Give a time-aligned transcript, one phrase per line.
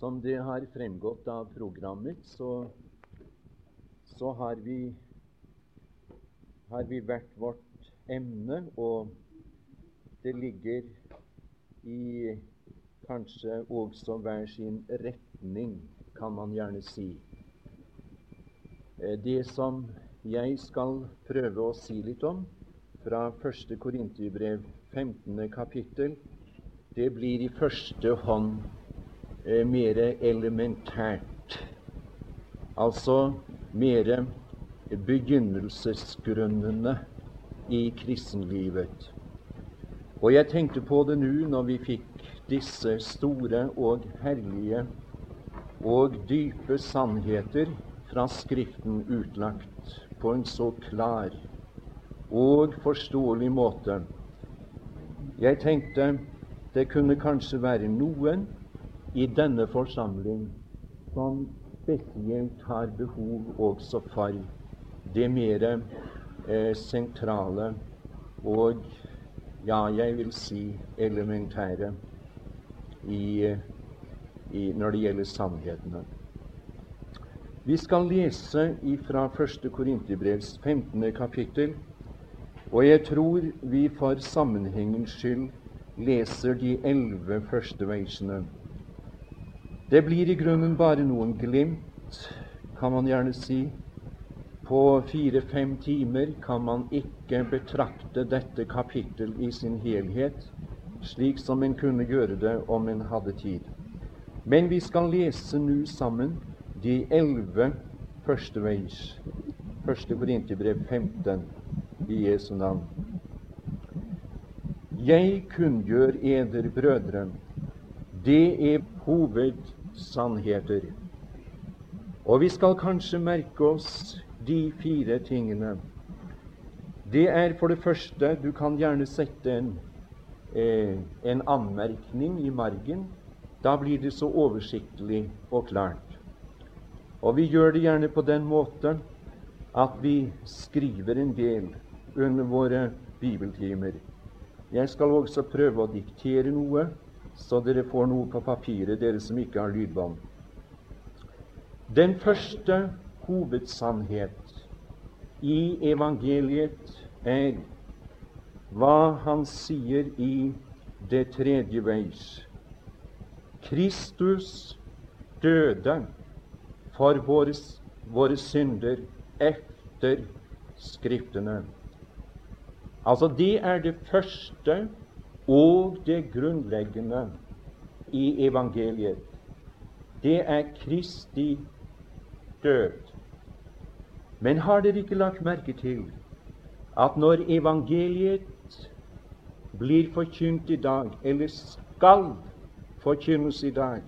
[0.00, 2.70] Som det har fremgått av programmet, så,
[4.16, 4.94] så har, vi,
[6.72, 9.10] har vi hvert vårt emne, og
[10.24, 10.88] det ligger
[11.84, 12.32] i
[13.04, 15.76] kanskje også hver sin retning,
[16.16, 17.10] kan man gjerne si.
[18.96, 19.84] Eh, det som
[20.24, 22.46] jeg skal prøve å si litt om
[23.04, 23.76] fra 1.
[23.76, 24.64] Korinterbrev
[24.96, 25.48] 15.
[25.52, 26.16] kapittel,
[26.96, 28.62] det blir i første hånd
[29.66, 31.58] mer elementært.
[32.76, 33.32] Altså
[33.72, 34.26] mer
[34.90, 36.98] begynnelsesgrunnene
[37.68, 39.12] i kristenlivet.
[40.20, 44.86] Og jeg tenkte på det nå når vi fikk disse store og herlige
[45.86, 47.66] og dype sannheter
[48.10, 51.30] fra Skriften utlagt på en så klar
[52.30, 54.02] og forståelig måte.
[55.40, 56.18] Jeg tenkte
[56.74, 58.46] det kunne kanskje være noen
[59.14, 60.46] i denne forsamling
[61.14, 61.48] som
[61.82, 64.36] spesielt har behov også for
[65.14, 65.64] det mer
[66.48, 67.74] eh, sentrale
[68.44, 68.84] og
[69.66, 71.92] ja, jeg vil si elementære
[73.04, 73.56] i,
[74.50, 76.04] i, når det gjelder sannhetene.
[77.64, 79.72] Vi skal lese fra 1.
[79.72, 81.12] Korinterbrevs 15.
[81.12, 81.74] kapittel,
[82.72, 85.50] og jeg tror vi for sammenhengens skyld
[85.96, 88.44] leser de elleve første versene.
[89.90, 92.18] Det blir i grunnen bare noen glimt,
[92.78, 93.64] kan man gjerne si.
[94.68, 100.44] På fire-fem timer kan man ikke betrakte dette kapittel i sin helhet,
[101.02, 103.66] slik som en kunne gjøre det om en hadde tid.
[104.46, 106.36] Men vi skal lese nå sammen
[106.84, 107.72] de elleve
[108.28, 109.00] første veis.
[109.88, 111.42] Første Korinterbrev 15
[112.06, 112.86] i Jesu navn.
[115.02, 117.26] Jeg kunngjør eder, brødre,
[118.24, 119.58] det er hoved
[119.94, 120.90] sannheter.
[122.24, 125.76] Og vi skal kanskje merke oss de fire tingene.
[127.10, 129.80] Det er for det første Du kan gjerne sette en,
[130.54, 133.08] eh, en anmerkning i margen.
[133.62, 136.18] Da blir det så oversiktlig og klart.
[137.22, 138.98] Og vi gjør det gjerne på den måte
[139.74, 141.74] at vi skriver en del
[142.16, 142.90] under våre
[143.20, 143.92] bibeltimer.
[144.72, 146.86] Jeg skal også prøve å diktere noe
[147.40, 150.18] så dere får noe på papiret, dere som ikke har lydbånd.
[151.90, 152.76] Den første
[153.26, 154.54] hovedsannhet
[155.42, 156.94] i evangeliet
[157.26, 157.62] er
[158.70, 160.52] hva han sier i
[161.10, 162.24] det tredje veis.
[163.66, 164.78] Kristus
[165.42, 165.96] døde
[166.96, 167.56] for våre,
[168.04, 169.02] våre synder
[169.40, 170.28] etter
[170.80, 171.58] Skriftene.
[173.04, 174.76] Altså, det er det første
[175.50, 177.24] og det grunnleggende
[178.12, 179.18] i evangeliet,
[180.22, 181.58] det er Kristi
[182.62, 182.92] død.
[184.38, 186.06] Men har dere ikke lagt merke til
[186.98, 188.46] at når evangeliet
[189.78, 192.24] blir forkynt i dag, eller skal
[193.02, 194.02] forkynnes i dag,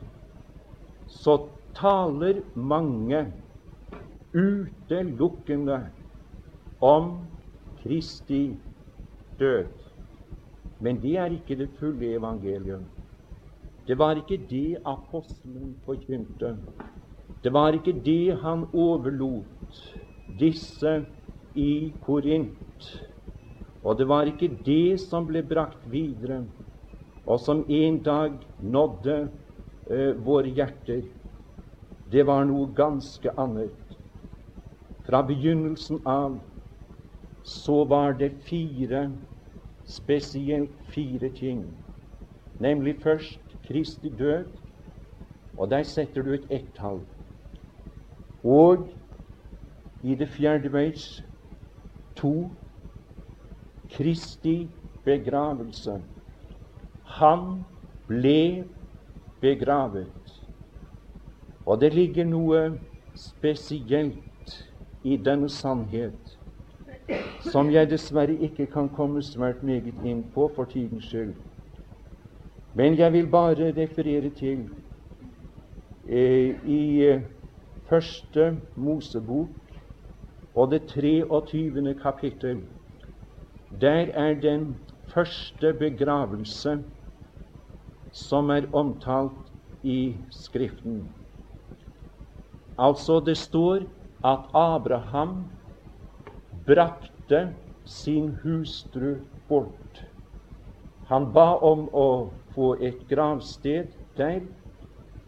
[1.07, 1.37] så
[1.75, 3.33] taler mange
[4.35, 5.87] utelukkende
[6.81, 7.27] om
[7.83, 8.61] Kristi
[9.39, 9.82] død.
[10.83, 12.85] Men det er ikke det fulle evangelium.
[13.87, 16.57] Det var ikke det apostelen forkynte.
[17.43, 19.79] Det var ikke det han overlot
[20.39, 21.05] disse
[21.55, 22.91] i Korint.
[23.83, 26.45] Og det var ikke det som ble brakt videre,
[27.27, 29.17] og som en dag nådde
[29.91, 31.03] uh, våre hjerter.
[32.13, 33.99] Det var noe ganske annet.
[35.07, 36.39] Fra begynnelsen av
[37.43, 39.09] så var det fire
[39.93, 41.65] spesielt fire ting.
[42.59, 44.47] Nemlig først Kristi død,
[45.57, 47.01] og der setter du et ett-tall.
[48.45, 48.89] Og
[50.03, 51.25] i det fjerde vers
[52.17, 52.51] to
[53.91, 54.71] Kristi
[55.05, 56.03] begravelse.
[57.05, 57.65] Han
[58.07, 58.65] ble
[59.41, 60.39] begravet.
[61.67, 62.63] Og det ligger noe
[63.15, 64.57] spesielt
[65.05, 66.39] i denne sannhet
[67.53, 71.35] som jeg dessverre ikke kan komme svært meget inn på for tidens skyld.
[72.75, 74.69] Men jeg vil bare referere til
[76.09, 77.23] eh, i eh,
[77.89, 79.49] første Mosebok
[80.55, 81.95] og det 23.
[82.03, 82.65] kapittel.
[83.81, 84.77] Der er den
[85.15, 86.79] første begravelse
[88.13, 91.15] som er omtalt i Skriften.
[92.79, 93.85] Altså, det står
[94.25, 95.45] at Abraham
[96.67, 97.55] brakte
[97.85, 99.17] sin hustru
[99.49, 100.03] bort.
[101.11, 102.09] Han ba om å
[102.55, 104.43] få et gravsted der,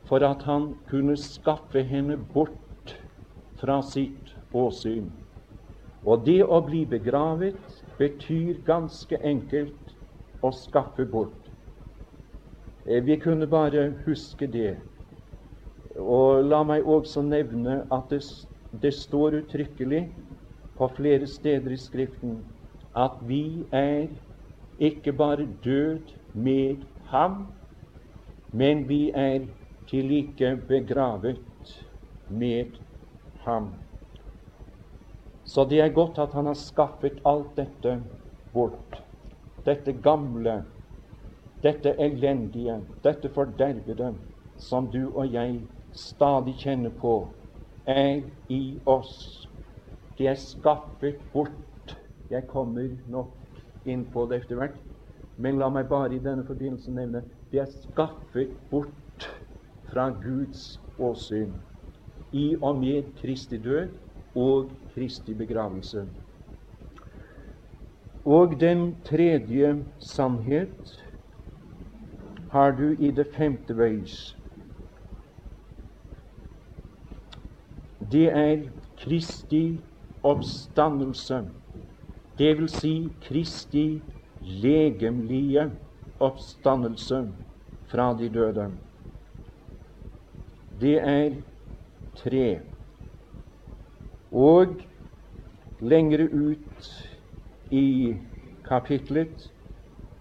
[0.04, 2.94] for at han kunne skaffe henne bort
[3.60, 5.08] fra sitt åsyn.
[6.04, 9.94] Og det å bli begravet betyr ganske enkelt
[10.44, 11.48] å skaffe bort.
[12.84, 14.76] Eh, vi kunne bare huske det.
[15.96, 18.20] Og la meg også nevne at det,
[18.82, 20.04] det står uttrykkelig
[20.76, 22.38] på flere steder i Skriften
[22.96, 24.08] at vi er
[24.78, 27.46] ikke bare død med ham,
[28.50, 29.46] men vi er
[29.86, 31.40] til like begravet
[32.28, 32.78] med
[33.44, 33.74] ham.
[35.44, 38.02] Så det er godt at han har skaffet alt dette
[38.52, 39.02] bort.
[39.66, 40.64] Dette gamle,
[41.62, 44.14] dette elendige, dette fordervede
[44.56, 45.62] som du og jeg
[45.92, 47.28] stadig kjenner på,
[47.86, 49.48] er i oss.
[50.18, 51.96] Det er skaffet bort.
[52.30, 53.34] Jeg kommer nok
[53.84, 54.78] inn på det etter hvert,
[55.36, 59.28] men la meg bare i denne forbindelse nevne de er skaffet bort
[59.90, 61.52] fra Guds åsyn
[62.34, 63.92] i og med Kristi død
[64.34, 66.06] og Kristi begravelse.
[68.24, 70.94] Og den tredje sannhet
[72.50, 74.36] har du i det femte veis.
[78.12, 79.82] Det er Kristi
[80.24, 81.44] oppstandelse,
[82.38, 84.02] det vil si Kristi
[84.40, 85.70] legemlige
[86.20, 87.28] oppstandelse
[87.86, 88.70] fra de døde.
[90.80, 91.36] Det er
[92.16, 92.60] tre.
[94.32, 94.76] Og
[95.80, 96.90] lengre ut
[97.70, 98.14] i
[98.64, 99.50] kapitlet,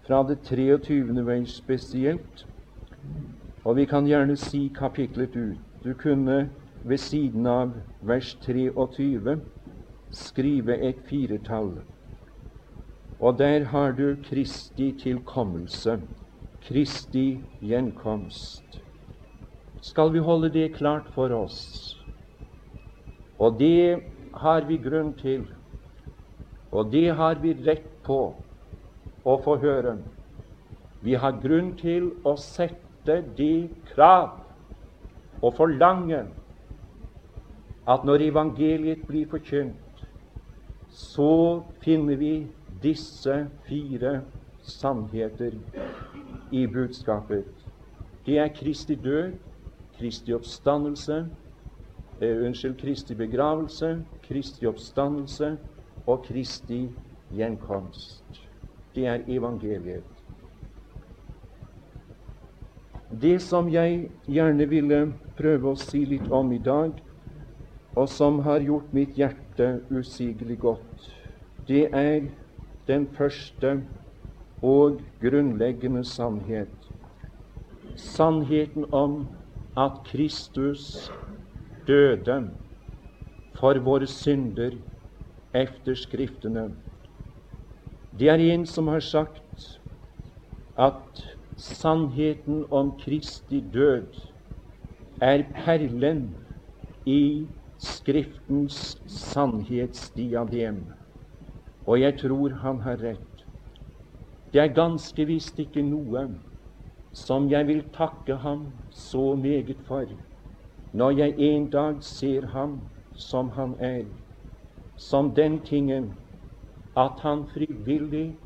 [0.06, 1.26] fra det 23.
[1.26, 2.46] vers spesielt,
[3.64, 5.58] og vi kan gjerne si kapitlet ut.
[5.84, 6.50] Du kunne
[6.84, 7.72] ved siden av
[8.02, 9.40] vers 23
[10.14, 11.82] skrive et firetall.
[13.18, 16.00] Og der har du Kristi tilkommelse,
[16.62, 18.80] Kristi gjenkomst.
[19.82, 21.60] Skal vi holde det klart for oss?
[23.38, 24.00] Og det
[24.34, 25.44] har vi grunn til,
[26.72, 28.20] og det har vi rett på
[29.24, 29.98] å få høre.
[31.04, 34.40] Vi har grunn til å sette det krav
[35.44, 36.22] og forlange
[37.86, 39.93] at når evangeliet blir forkynt,
[40.94, 42.46] så finner vi
[42.82, 44.20] disse fire
[44.62, 45.56] sannheter
[46.52, 47.48] i budskapet.
[48.26, 49.32] Det er Kristi død,
[49.98, 51.26] Kristi oppstandelse,
[52.20, 55.56] eh, unnskyld, Kristi begravelse, Kristi oppstandelse
[56.06, 56.88] og Kristi
[57.32, 58.24] gjenkomst.
[58.94, 60.04] Det er evangeliet.
[63.10, 67.02] Det som jeg gjerne ville prøve å si litt om i dag,
[67.94, 69.43] og som har gjort mitt hjerte
[69.90, 71.14] usigelig godt,
[71.68, 72.20] det er
[72.86, 73.82] den første
[74.62, 76.68] og grunnleggende sannhet.
[77.96, 79.28] Sannheten om
[79.76, 81.10] at Kristus
[81.86, 82.50] døde
[83.54, 84.70] for våre synder
[85.54, 86.74] efter Skriftene.
[88.18, 89.80] Det er en som har sagt
[90.78, 94.06] at sannheten om Kristi død
[95.20, 96.36] er perlen
[97.06, 97.48] i
[97.84, 100.80] Skriftens sannhetsdiadem.
[101.86, 103.44] Og jeg tror han har rett.
[104.52, 106.24] Det er ganske visst ikke noe
[107.12, 110.08] som jeg vil takke ham så meget for
[110.94, 112.80] når jeg en dag ser ham
[113.12, 114.04] som han er,
[114.96, 116.12] som den tingen
[116.96, 118.38] at han frivillig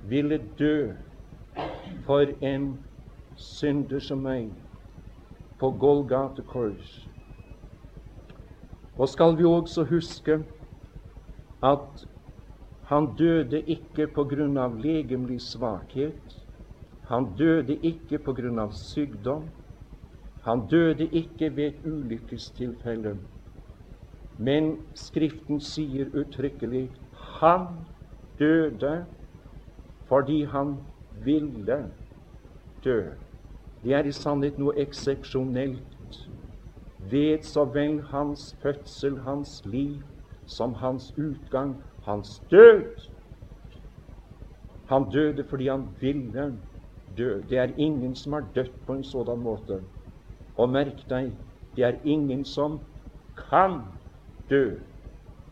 [0.00, 0.92] ville dø
[2.06, 2.70] for en
[3.36, 4.48] synder som meg
[5.60, 7.04] på Golgata kors.
[8.96, 10.44] Og skal vi også huske
[11.62, 12.06] at
[12.84, 14.06] han døde ikke
[14.60, 16.34] av legemlig svakhet.
[17.08, 18.18] Han døde ikke
[18.60, 19.48] av sykdom.
[20.44, 23.16] Han døde ikke ved et ulykkestilfelle.
[24.36, 26.90] Men Skriften sier uttrykkelig
[27.40, 27.66] han
[28.38, 29.06] døde
[30.04, 30.76] fordi han
[31.24, 31.78] ville
[32.84, 32.98] dø.
[33.82, 35.93] Det er i sannhet noe eksepsjonelt
[37.10, 40.02] ved så vel hans fødsel, hans liv,
[40.46, 43.10] som hans utgang, hans død.
[44.84, 46.58] Han døde fordi han ville
[47.16, 47.42] dø.
[47.48, 49.84] Det er ingen som har dødd på en sådan måte.
[50.56, 51.32] Og merk deg,
[51.76, 52.80] det er ingen som
[53.48, 53.80] kan
[54.50, 54.78] dø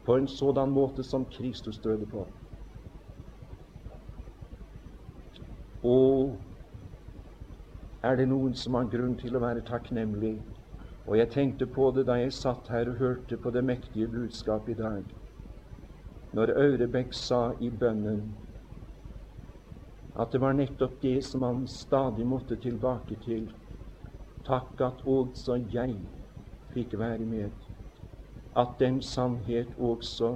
[0.04, 2.26] på en sådan måte som Kristus døde på.
[5.82, 6.40] Og
[8.02, 10.36] er det noen som har grunn til å være takknemlig?
[11.06, 14.68] Og jeg tenkte på det da jeg satt her og hørte på det mektige budskap
[14.68, 15.02] i dag.
[16.32, 18.22] Når Aurebekk sa i bønnen
[20.14, 23.48] at det var nettopp det som han stadig måtte tilbake til
[24.44, 25.94] Takk at også jeg
[26.74, 27.52] fikk være med.
[28.56, 30.34] At den sannhet også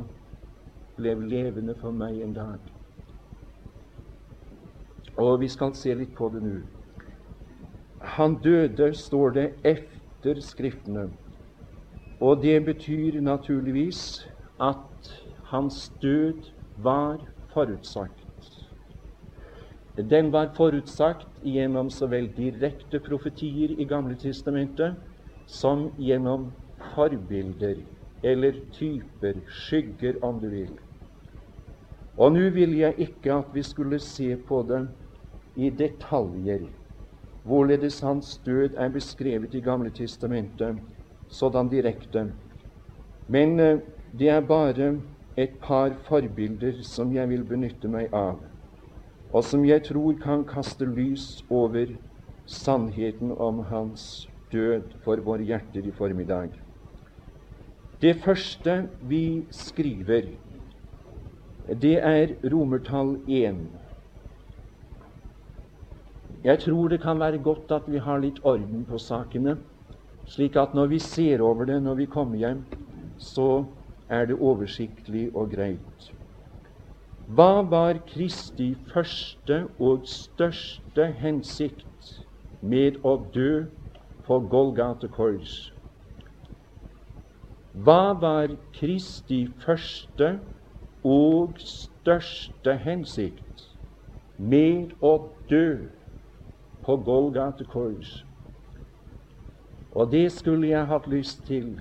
[0.96, 2.60] ble levende for meg en dag.
[5.18, 6.60] Og vi skal se litt på det nå.
[8.16, 9.46] Han døde, står det,
[10.26, 11.10] efter Skriftene.
[12.20, 14.26] Og det betyr naturligvis
[14.60, 15.12] at
[15.44, 16.42] hans død
[16.76, 17.20] var
[17.52, 18.22] forutsagt.
[19.96, 24.96] Den var forutsagt gjennom så vel direkte profetier i Gamle testamentet
[25.46, 26.50] som gjennom
[26.94, 27.76] forbilder
[28.22, 30.72] eller typer, skygger, om du vil.
[32.16, 34.82] Og nå vil jeg ikke at vi skulle se på det
[35.56, 36.66] i detaljer,
[37.46, 40.82] hvorledes hans død er beskrevet i Gamle testamentet
[41.28, 42.32] sådan direkte.
[43.26, 43.78] Men eh,
[44.12, 45.00] det er bare
[45.36, 48.42] et par forbilder som jeg vil benytte meg av
[49.36, 51.90] og som jeg tror kan kaste lys over
[52.46, 56.54] sannheten om hans død for våre hjerter i formiddag.
[58.00, 60.30] Det første vi skriver,
[61.82, 63.66] det er romertall 1.
[66.46, 69.56] Jeg tror det kan være godt at vi har litt orden på sakene,
[70.30, 72.60] slik at når vi ser over det når vi kommer hjem,
[73.18, 73.64] så
[74.08, 76.12] er det oversiktlig og greit.
[77.26, 82.12] Hva var Kristi første og største hensikt
[82.62, 83.66] med å dø
[84.28, 85.56] på Golgata kors?
[87.74, 90.36] Hva var Kristi første
[91.02, 93.66] og største hensikt
[94.38, 95.16] med å
[95.50, 95.95] dø
[96.86, 98.22] på Golgata kors?
[99.96, 101.76] Og det skulle jeg hatt lyst til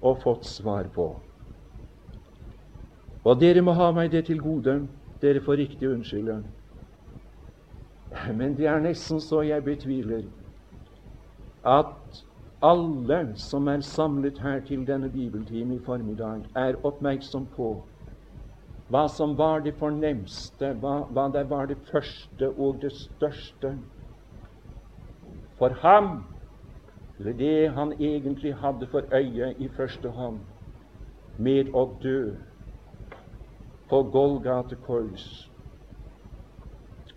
[0.00, 1.08] å fått svar på.
[3.26, 4.78] Og dere må ha meg det til gode.
[5.22, 6.38] Dere får riktig unnskylde.
[8.38, 10.28] Men det er nesten så jeg betviler
[11.66, 12.22] at
[12.62, 17.72] alle som er samlet her til denne bibeltime i formiddag, er oppmerksom på
[18.88, 23.74] hva som var det fornemste, hva, hva det var det første og det største.
[25.58, 26.24] For ham,
[27.18, 30.40] eller det han egentlig hadde for øye i første hånd,
[31.36, 32.36] med å dø
[33.88, 35.50] på Golgate kors.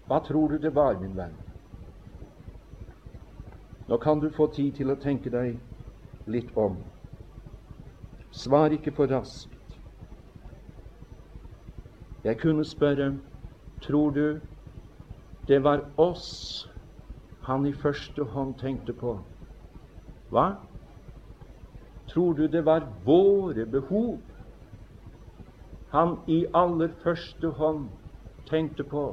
[0.07, 1.35] Hva tror du det var, min venn?
[3.89, 5.59] Nå kan du få tid til å tenke deg
[6.29, 6.77] litt om.
[8.31, 9.55] Svar ikke for raskt.
[12.23, 13.15] Jeg kunne spørre
[13.81, 14.41] tror du
[15.47, 16.68] det var oss
[17.49, 19.17] han i første hånd tenkte på?
[20.29, 20.47] Hva?
[22.09, 24.19] Tror du det var våre behov
[25.89, 27.87] han i aller første hånd
[28.49, 29.05] tenkte på.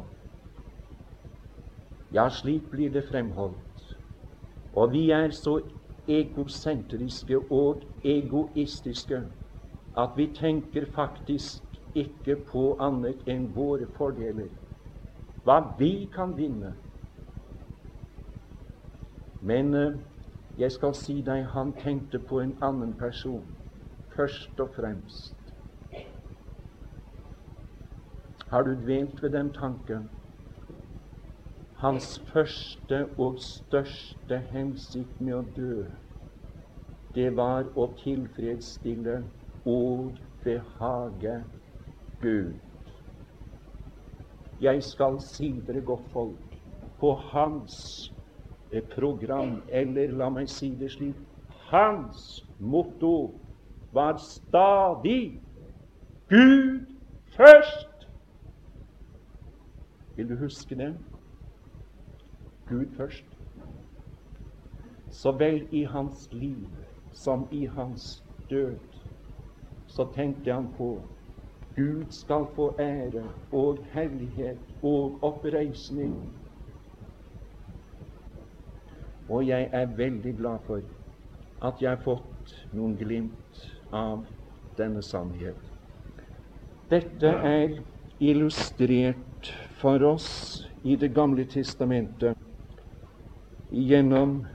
[2.13, 3.97] Ja, slik blir det fremholdt.
[4.77, 5.59] Og vi er så
[6.07, 9.23] egosentriske og egoistiske
[9.97, 11.63] at vi tenker faktisk
[11.97, 14.51] ikke på annet enn våre fordeler,
[15.49, 16.75] hva vi kan vinne.
[19.47, 19.99] Men uh,
[20.59, 23.47] jeg skal si deg, han tenkte på en annen person
[24.17, 25.35] først og fremst.
[28.49, 30.09] Har du dvelt ved den tanken?
[31.77, 35.85] Hans første og største hensikt med å dø,
[37.15, 39.19] det var å tilfredsstille
[39.69, 41.37] og behage
[42.23, 42.57] Gud.
[44.61, 46.61] Jeg skal si dere, godt folk,
[47.01, 47.77] på hans
[48.95, 51.17] program, eller la meg si det slik
[51.67, 53.41] Hans motto
[53.93, 55.41] var stadig
[56.29, 56.87] Gud
[57.37, 58.09] først.
[60.17, 60.97] Vil du huske det?
[62.69, 63.25] Gud først.
[65.11, 66.69] Så vel i hans liv
[67.13, 68.79] som i hans død,
[69.87, 71.03] så tenkte han på
[71.77, 76.46] Gud skal få ære og herlighet og oppreisning.
[79.29, 80.81] Og jeg er veldig glad for
[81.67, 83.63] at jeg har fått noen glimt
[83.95, 84.27] av
[84.79, 85.59] denne sannhet.
[86.91, 87.83] Dette er
[88.23, 92.37] illustrert for oss i Det gamle testamentet
[93.71, 94.47] gjennom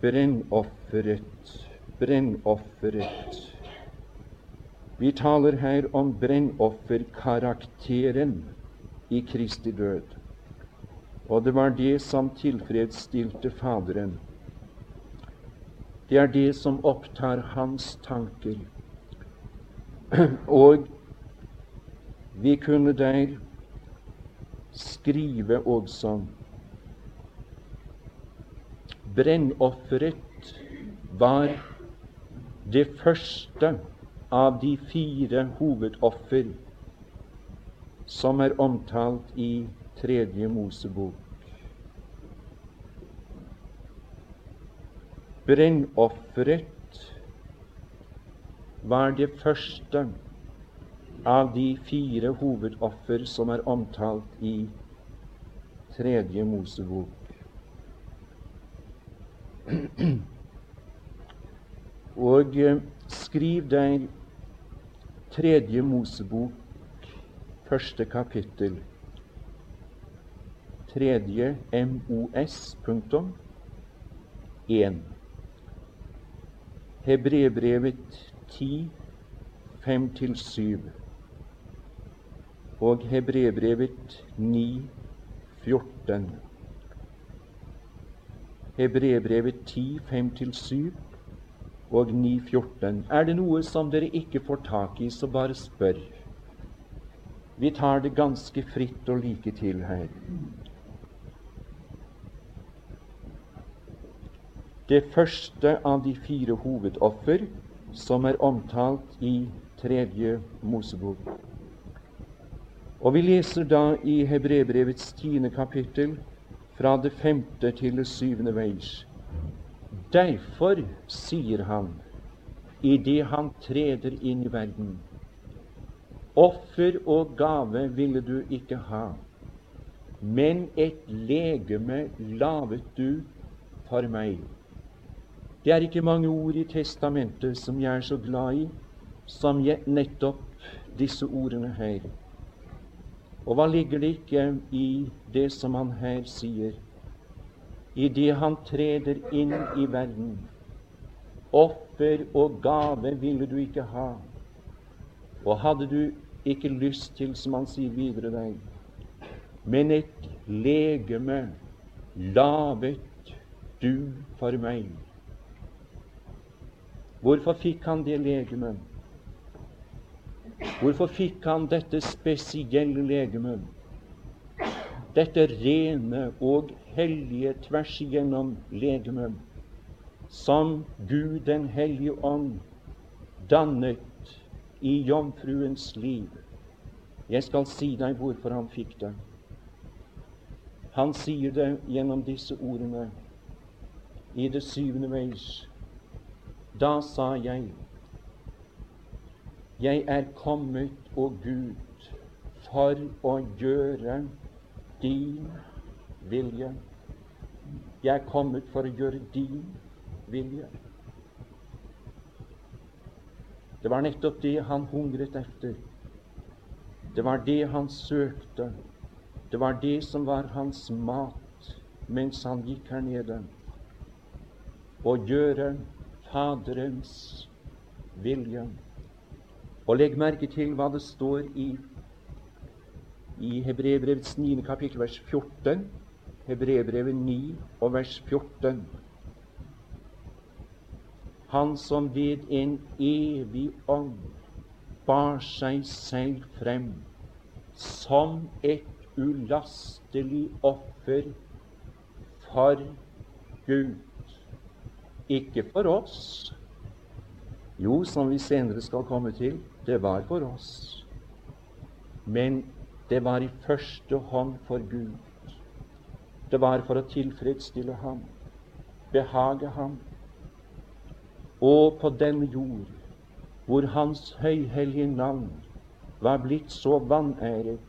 [0.00, 1.52] brennofferet.
[2.00, 3.36] Brennofferet.
[4.98, 8.50] Vi taler her om brennofferkarakteren
[9.10, 10.13] i Kristi død.
[11.28, 14.18] Og det var det som tilfredsstilte Faderen.
[16.08, 18.58] Det er det som opptar hans tanker.
[20.46, 20.84] Og
[22.34, 23.36] vi kunne der
[24.74, 26.18] skrive også
[29.16, 30.54] Brennofferet
[31.18, 31.48] var
[32.72, 33.70] det første
[34.32, 36.48] av de fire hovedoffer
[38.06, 39.66] som er omtalt i
[40.00, 41.14] Tredje Mosebok.
[45.46, 47.00] Brennofferet
[48.82, 50.06] var det første
[51.24, 54.68] av de fire hovedoffer som er omtalt i
[55.96, 57.08] Tredje Mosebok.
[62.32, 64.08] Og eh, skriv deg
[65.34, 67.08] Tredje Mosebok,
[67.68, 68.82] første kapittel.
[70.94, 73.34] Tredje MOS, punktum,
[74.68, 75.02] 1.
[77.00, 78.92] Hebrebrevet 10,
[79.84, 80.90] 5-7.
[82.80, 84.90] Og Hebrebrevet 9,
[85.64, 86.30] 14.
[88.76, 90.92] Hebrebrevet 10, 5-7
[91.90, 93.06] og 9, 14.
[93.10, 95.98] Er det noe som dere ikke får tak i, så bare spør.
[97.58, 100.06] Vi tar det ganske fritt og like til her.
[104.88, 107.46] Det første av de fire hovedoffer
[107.96, 109.48] som er omtalt i
[109.80, 111.22] tredje Mosebok.
[113.00, 116.18] Og vi leser da i Hebrebrevets tiende kapittel
[116.76, 119.06] fra det femte til det syvende vers.
[120.12, 121.94] Derfor sier han
[122.84, 124.98] idet han treder inn i verden
[126.36, 129.04] Offer og gave ville du ikke ha,
[130.20, 133.22] men et legeme lavet du
[133.88, 134.40] for meg.
[135.64, 138.68] Det er ikke mange ord i Testamentet som jeg er så glad i
[139.26, 140.42] som nettopp
[140.98, 142.00] disse ordene her.
[143.46, 146.74] Og hva ligger det ikke i det som han her sier?
[147.94, 150.34] idet han treder inn i verden.
[151.54, 154.08] Offer og gave ville du ikke ha.
[155.44, 156.00] Og hadde du
[156.44, 158.56] ikke lyst til, som han sier videre deg,
[159.64, 161.54] men et legeme
[162.14, 163.32] lavet
[163.80, 164.90] du for meg.
[167.24, 168.76] Hvorfor fikk han det legemet?
[170.80, 173.62] Hvorfor fikk han dette spesielle legemet?
[175.16, 179.38] Dette rene og hellige tvers igjennom legemet,
[180.28, 182.58] som Gud den hellige ånd
[183.50, 184.36] dannet
[184.84, 186.28] i jomfruens liv.
[187.28, 189.14] Jeg skal si deg hvorfor han fikk det.
[190.98, 193.08] Han sier det gjennom disse ordene
[194.34, 195.64] i det syvende vers.
[196.80, 197.68] Da sa jeg,
[199.78, 202.08] jeg er kommet, å Gud,
[202.66, 204.16] for å gjøre
[205.02, 205.52] din
[206.32, 206.72] vilje.
[208.02, 209.62] Jeg er kommet for å gjøre din
[210.26, 210.66] vilje.
[213.84, 215.78] Det var nettopp det han hungret etter.
[217.14, 218.72] Det var det han søkte.
[219.52, 221.74] Det var det som var hans mat
[222.10, 223.42] mens han gikk her nede.
[225.04, 225.76] Å gjøre
[226.34, 227.48] Faderens
[228.18, 228.64] vilje.
[229.86, 231.66] Og legg merke til hva det står i,
[233.38, 234.56] i Hebrebrevets 9.
[234.66, 235.84] kapittel, vers 14.
[236.48, 237.36] Hebrebrevet 9
[237.80, 238.80] og vers 14.
[241.52, 244.16] Han som ved en evig ånd
[245.06, 246.88] bar seg selv frem
[247.78, 251.30] som et ulastelig offer
[252.48, 252.82] for
[253.68, 253.94] Gud.
[255.28, 256.52] Ikke for oss.
[257.78, 261.06] Jo, som vi senere skal komme til, det var for oss.
[262.24, 262.62] Men
[263.10, 265.16] det var i første hånd for Gud.
[266.50, 268.20] Det var for å tilfredsstille ham,
[269.12, 269.96] behage ham.
[271.60, 272.92] Og på denne jord,
[273.64, 275.64] hvor Hans høyhellige navn
[276.20, 277.80] var blitt så vanæret,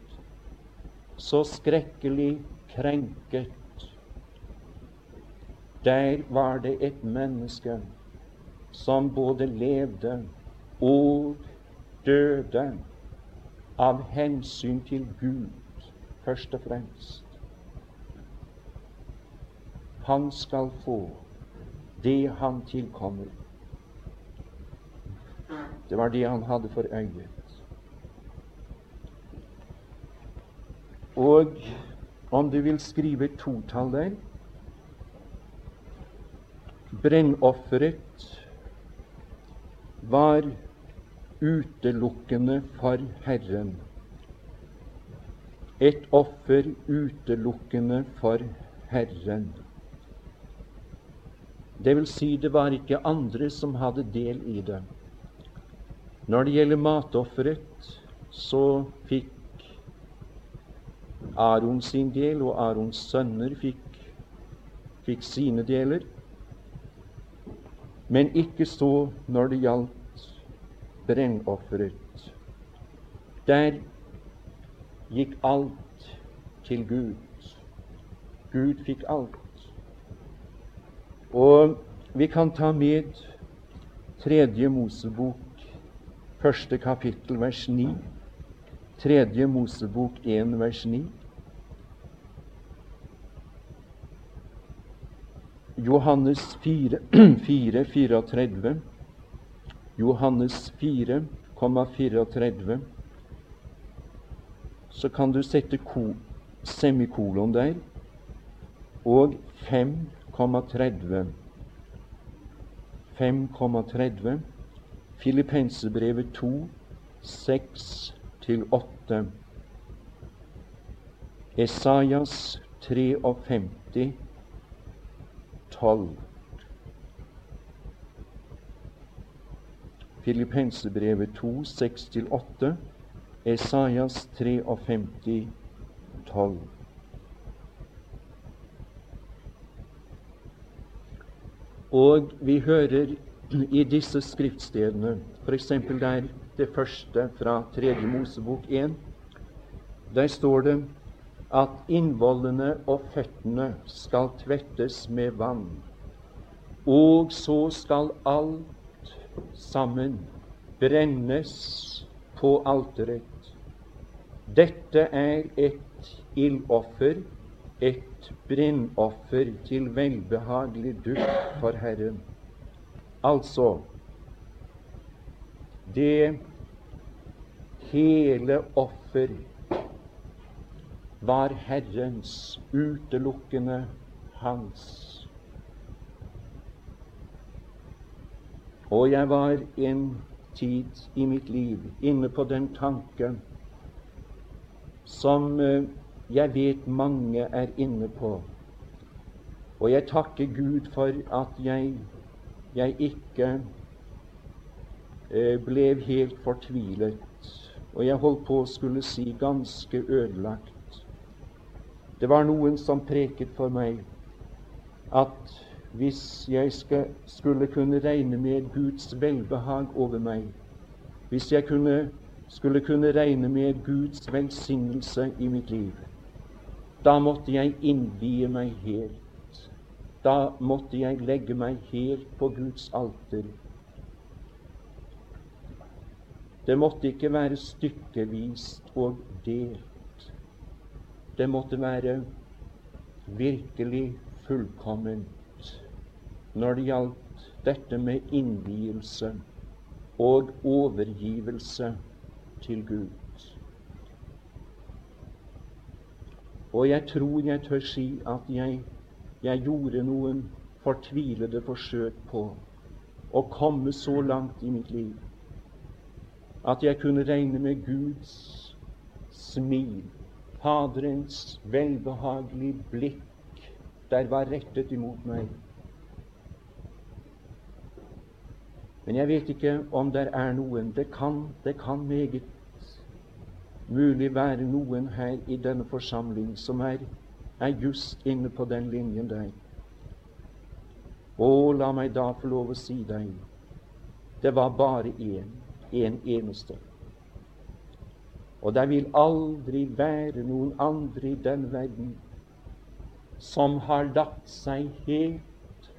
[1.17, 3.51] så skrekkelig krenket,
[5.85, 7.81] der var det et menneske
[8.71, 10.29] som både levde
[10.81, 11.37] og
[12.05, 12.79] døde
[13.77, 15.91] av hensyn til Gud
[16.25, 17.25] først og fremst
[20.05, 20.99] han skal få
[22.03, 23.25] det han tilkommer.
[25.89, 27.63] Det var det han hadde for øyet.
[31.15, 31.57] Og
[32.31, 34.11] om du vil skrive et totall der
[37.03, 38.25] Brennofferet
[40.01, 40.45] var
[41.41, 43.75] utelukkende for Herren.
[45.81, 48.39] Et offer utelukkende for
[48.87, 49.49] Herren.
[51.83, 54.81] Det vil si, det var ikke andre som hadde del i det.
[56.27, 57.91] Når det gjelder matofferet,
[58.31, 59.31] så fikk
[61.35, 63.99] Aron sin del, og Arons sønner fikk,
[65.03, 66.05] fikk sine deler.
[68.07, 70.25] Men ikke så når det gjaldt
[71.07, 72.33] brennofferet.
[73.47, 73.79] Der
[75.09, 76.09] gikk alt
[76.65, 77.49] til Gud.
[78.51, 79.65] Gud fikk alt.
[81.33, 81.77] Og
[82.15, 83.13] vi kan ta med
[84.23, 85.37] Tredje Mosebok
[86.41, 87.87] første kapittel, vers 9.
[88.97, 91.03] Tredje Mosebok 1, vers 9.
[95.85, 96.99] Johannes 4,
[97.45, 98.81] 4 34.
[99.97, 102.79] Johannes 4,34.
[104.89, 106.13] Så kan du sette ko,
[106.63, 107.73] semikolon der.
[109.05, 109.33] Og
[109.69, 111.25] 5,30.
[113.19, 114.39] 5,30.
[115.17, 116.69] Filippensebrevet 2,
[117.21, 119.25] 6-8.
[121.57, 124.13] Esaias 53,
[125.79, 126.09] 12.
[130.25, 132.75] Filippensebrevet 2, 6-8.
[133.45, 135.51] Esaias 53,
[136.25, 136.61] 12.
[141.91, 143.13] Og vi hører
[143.51, 145.67] i disse skriftstedene, f.eks.
[146.01, 148.95] der det første fra Tredje Mosebok 1,
[150.15, 150.75] der står det
[151.53, 155.67] at innvollene og føttene skal tvettes med vann,
[156.85, 159.13] og så skal alt
[159.53, 160.17] sammen
[160.81, 161.53] brennes
[162.39, 163.51] på alteret.
[164.45, 167.23] Dette er et ildoffer,
[167.81, 172.21] et brennoffer til velbehagelig duft for Herren.
[173.25, 173.81] Altså
[175.95, 176.39] det
[177.91, 179.33] hele offer
[181.21, 183.87] var Herrens, utelukkende
[184.41, 184.81] hans.
[188.89, 190.23] Og jeg var en
[190.55, 193.41] tid i mitt liv inne på den tanken
[195.05, 195.83] som eh,
[196.29, 198.35] jeg vet mange er inne på.
[199.79, 201.97] Og jeg takker Gud for at jeg
[202.75, 203.49] jeg ikke
[205.31, 207.51] eh, ble helt fortvilet,
[207.93, 210.74] og jeg holdt på å skulle si ganske ødelagt.
[212.21, 214.03] Det var noen som preket for meg
[215.11, 215.55] at
[215.95, 216.71] hvis jeg
[217.25, 220.47] skulle kunne regne med Guds velbehag over meg,
[221.29, 222.11] hvis jeg kunne,
[222.47, 225.93] skulle kunne regne med Guds velsignelse i mitt liv,
[227.05, 229.21] da måtte jeg innvie meg helt
[230.25, 233.45] da måtte jeg legge meg helt på Guds alter.
[236.65, 239.94] Det måtte ikke være stykkevist og delt.
[241.37, 242.25] Det måtte være
[243.25, 245.71] virkelig fullkomment
[246.55, 249.33] når det gjaldt dette med innvielse
[250.19, 251.97] og overgivelse
[252.61, 253.09] til Gud.
[256.73, 258.83] Og jeg tror jeg tør si at jeg
[259.43, 260.39] jeg gjorde noen
[260.83, 262.41] fortvilede forsøk på
[263.35, 265.13] å komme så langt i mitt liv
[266.65, 268.31] at jeg kunne regne med Guds
[269.29, 270.07] smil,
[270.65, 273.61] Faderens velbehagelige blikk
[274.11, 275.49] der var rettet imot meg.
[279.05, 282.41] Men jeg vet ikke om det er noen Det kan, det kan meget
[283.87, 287.05] mulig være noen her i denne forsamling som er
[287.59, 289.51] er just inne på den linjen der.
[291.37, 293.29] Å, la meg da få lov å si deg
[294.41, 295.47] det var bare én,
[295.91, 296.75] en eneste.
[298.65, 302.15] Og det vil aldri være noen andre i den verden
[303.37, 305.91] som har lagt seg helt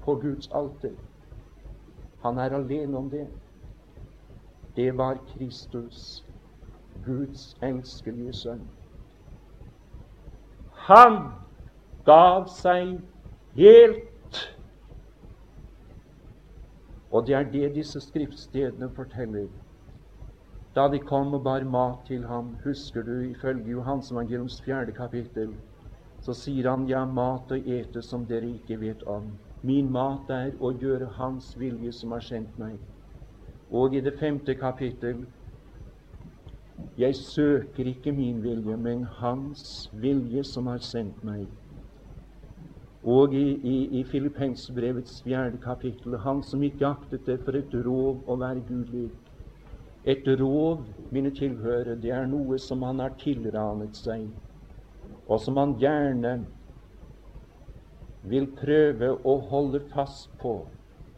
[0.00, 0.96] på Guds alter.
[2.24, 3.26] Han er alene om det.
[4.76, 6.24] Det var Kristus,
[7.04, 8.64] Guds elskelige sønn.
[10.88, 11.22] Han
[12.08, 12.96] gav seg
[13.60, 14.46] helt.
[17.10, 19.50] Og det er det disse skriftstedene forteller.
[20.80, 25.50] Da de kom og bar mat til ham, husker du ifølge Johans evangeliums fjerde kapittel,
[26.24, 29.26] så sier han, ja, mat og ete som dere ikke vet om.
[29.60, 32.78] Min mat er å gjøre Hans vilje som har sendt meg.
[33.68, 35.26] Og i det femte kapittel
[36.96, 41.44] jeg søker ikke min vilje, men Hans vilje som har sendt meg.
[43.04, 48.24] Og i, i, i Filippensbrevets fjerde kapittel han som ikke aktet det for et rov
[48.24, 49.29] å være Gud lik.
[50.04, 54.30] Et rov, mine tilhørere, det er noe som han har tilranet seg,
[55.28, 56.38] og som han gjerne
[58.30, 60.54] vil prøve å holde fast på.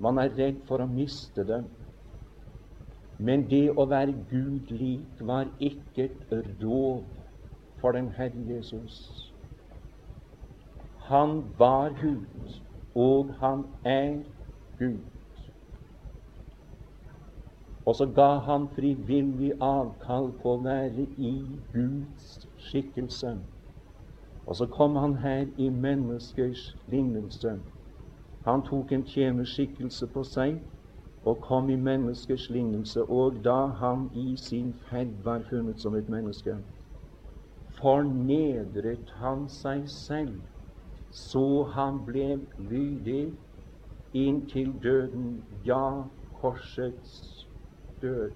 [0.03, 1.63] Man er redd for å miste det.
[3.23, 7.05] Men det å være Gud lik var ikke et rov
[7.79, 8.99] for den Herre Jesus.
[11.07, 12.59] Han var Gud,
[12.95, 14.23] og han er
[14.79, 15.12] Gud.
[17.85, 21.33] Og så ga han frivillig avkall på å være i
[21.73, 23.33] Guds skikkelse.
[24.47, 27.57] Og så kom han her i menneskers lignelse.
[28.47, 30.61] Han tok en tjenerskikkelse på seg
[31.23, 33.03] og kom i menneskers lignelse.
[33.03, 36.57] Og da han i sin ferd var funnet som et menneske,
[37.79, 40.41] fornedret han seg selv
[41.13, 43.35] så han ble lydig
[44.17, 46.09] inntil døden, ja,
[46.41, 47.32] korsets
[48.03, 48.31] død.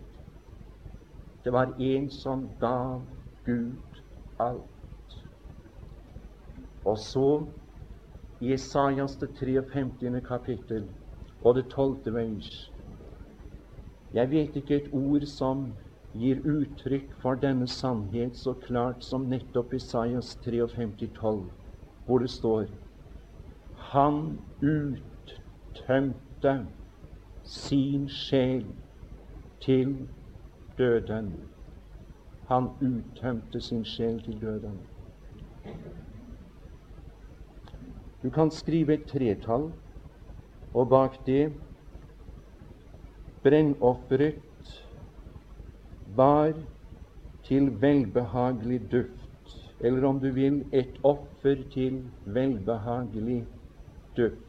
[1.45, 3.03] Det var en som gav
[3.45, 4.01] Gud
[4.39, 5.17] alt.
[6.85, 7.47] Og så
[8.41, 10.23] i Isaias det 53.
[10.29, 10.89] kapittel
[11.41, 12.15] og det 12.
[12.15, 12.73] vers
[14.13, 15.75] Jeg vet ikke et ord som
[16.17, 21.51] gir uttrykk for denne sannhet så klart som nettopp Isaias 53, 12
[22.07, 22.67] hvor det står
[23.93, 26.55] Han uttømte
[27.43, 28.67] sin sjel
[29.61, 30.09] til
[30.79, 31.35] døden.
[32.47, 34.81] Han uttømte sin sjel til døden.
[38.23, 39.73] Du kan skrive et tretall,
[40.75, 41.53] og bak det
[43.43, 44.83] Brennofferet
[46.17, 46.53] var
[47.47, 49.27] til velbehagelig duft
[49.81, 53.47] eller om du vil, et offer til velbehagelig
[54.17, 54.46] død.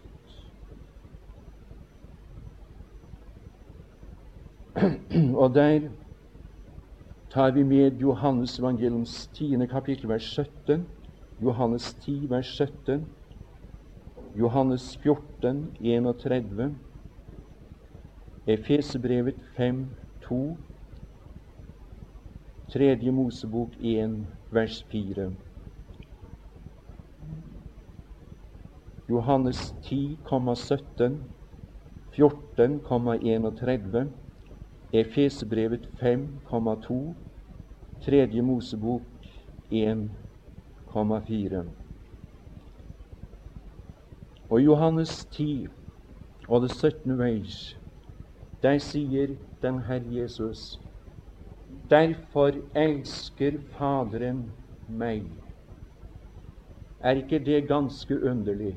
[5.41, 5.89] Og der
[7.29, 9.65] tar vi med Johannes evangeliums 10.
[9.67, 10.85] kapittel, vers 17.
[11.41, 13.05] Johannes 10, vers 17.
[14.35, 16.75] Johannes 14, 31.
[18.47, 19.87] Efesebrevet 5,
[20.21, 20.57] 2.
[22.69, 25.31] Tredje Mosebok 1, vers 4.
[29.09, 31.17] Johannes 10,17,
[32.11, 34.07] 14,31,
[34.93, 37.13] Efesebrevet 5,2,
[38.05, 39.01] Tredje Mosebok
[39.71, 41.65] 1,4.
[44.49, 45.67] Og Johannes 10
[46.47, 47.19] og det 17.
[47.19, 47.77] vers,
[48.63, 50.79] der sier den Herre Jesus
[51.89, 54.51] Derfor elsker Faderen
[54.87, 55.23] meg.
[56.99, 58.75] Er ikke det ganske underlig?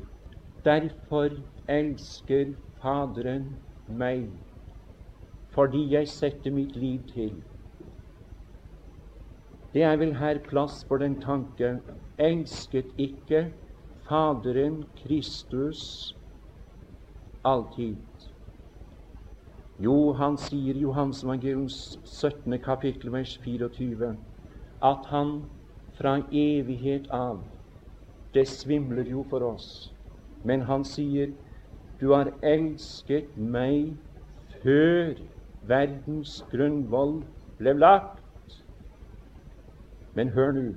[0.65, 1.31] Derfor
[1.69, 3.57] elsker Faderen
[3.89, 4.27] meg,
[5.55, 7.43] fordi jeg setter mitt liv til.
[9.75, 11.79] Det er vel her plass for den tanke
[12.19, 13.53] elsket ikke
[14.09, 16.17] Faderen Kristus
[17.45, 17.97] alltid?
[19.79, 22.59] Jo, han sier i Johansevangeliums 17.
[22.59, 24.11] kapittel, vers 24,
[24.83, 25.31] at han
[25.95, 27.45] fra evighet av
[28.35, 29.95] Det svimler jo for oss.
[30.43, 31.33] Men han sier,
[32.01, 33.97] 'Du har elsket meg
[34.63, 35.15] før
[35.69, 37.23] verdens grunnvoll
[37.59, 38.57] ble lagt'.
[40.15, 40.75] Men hør nå.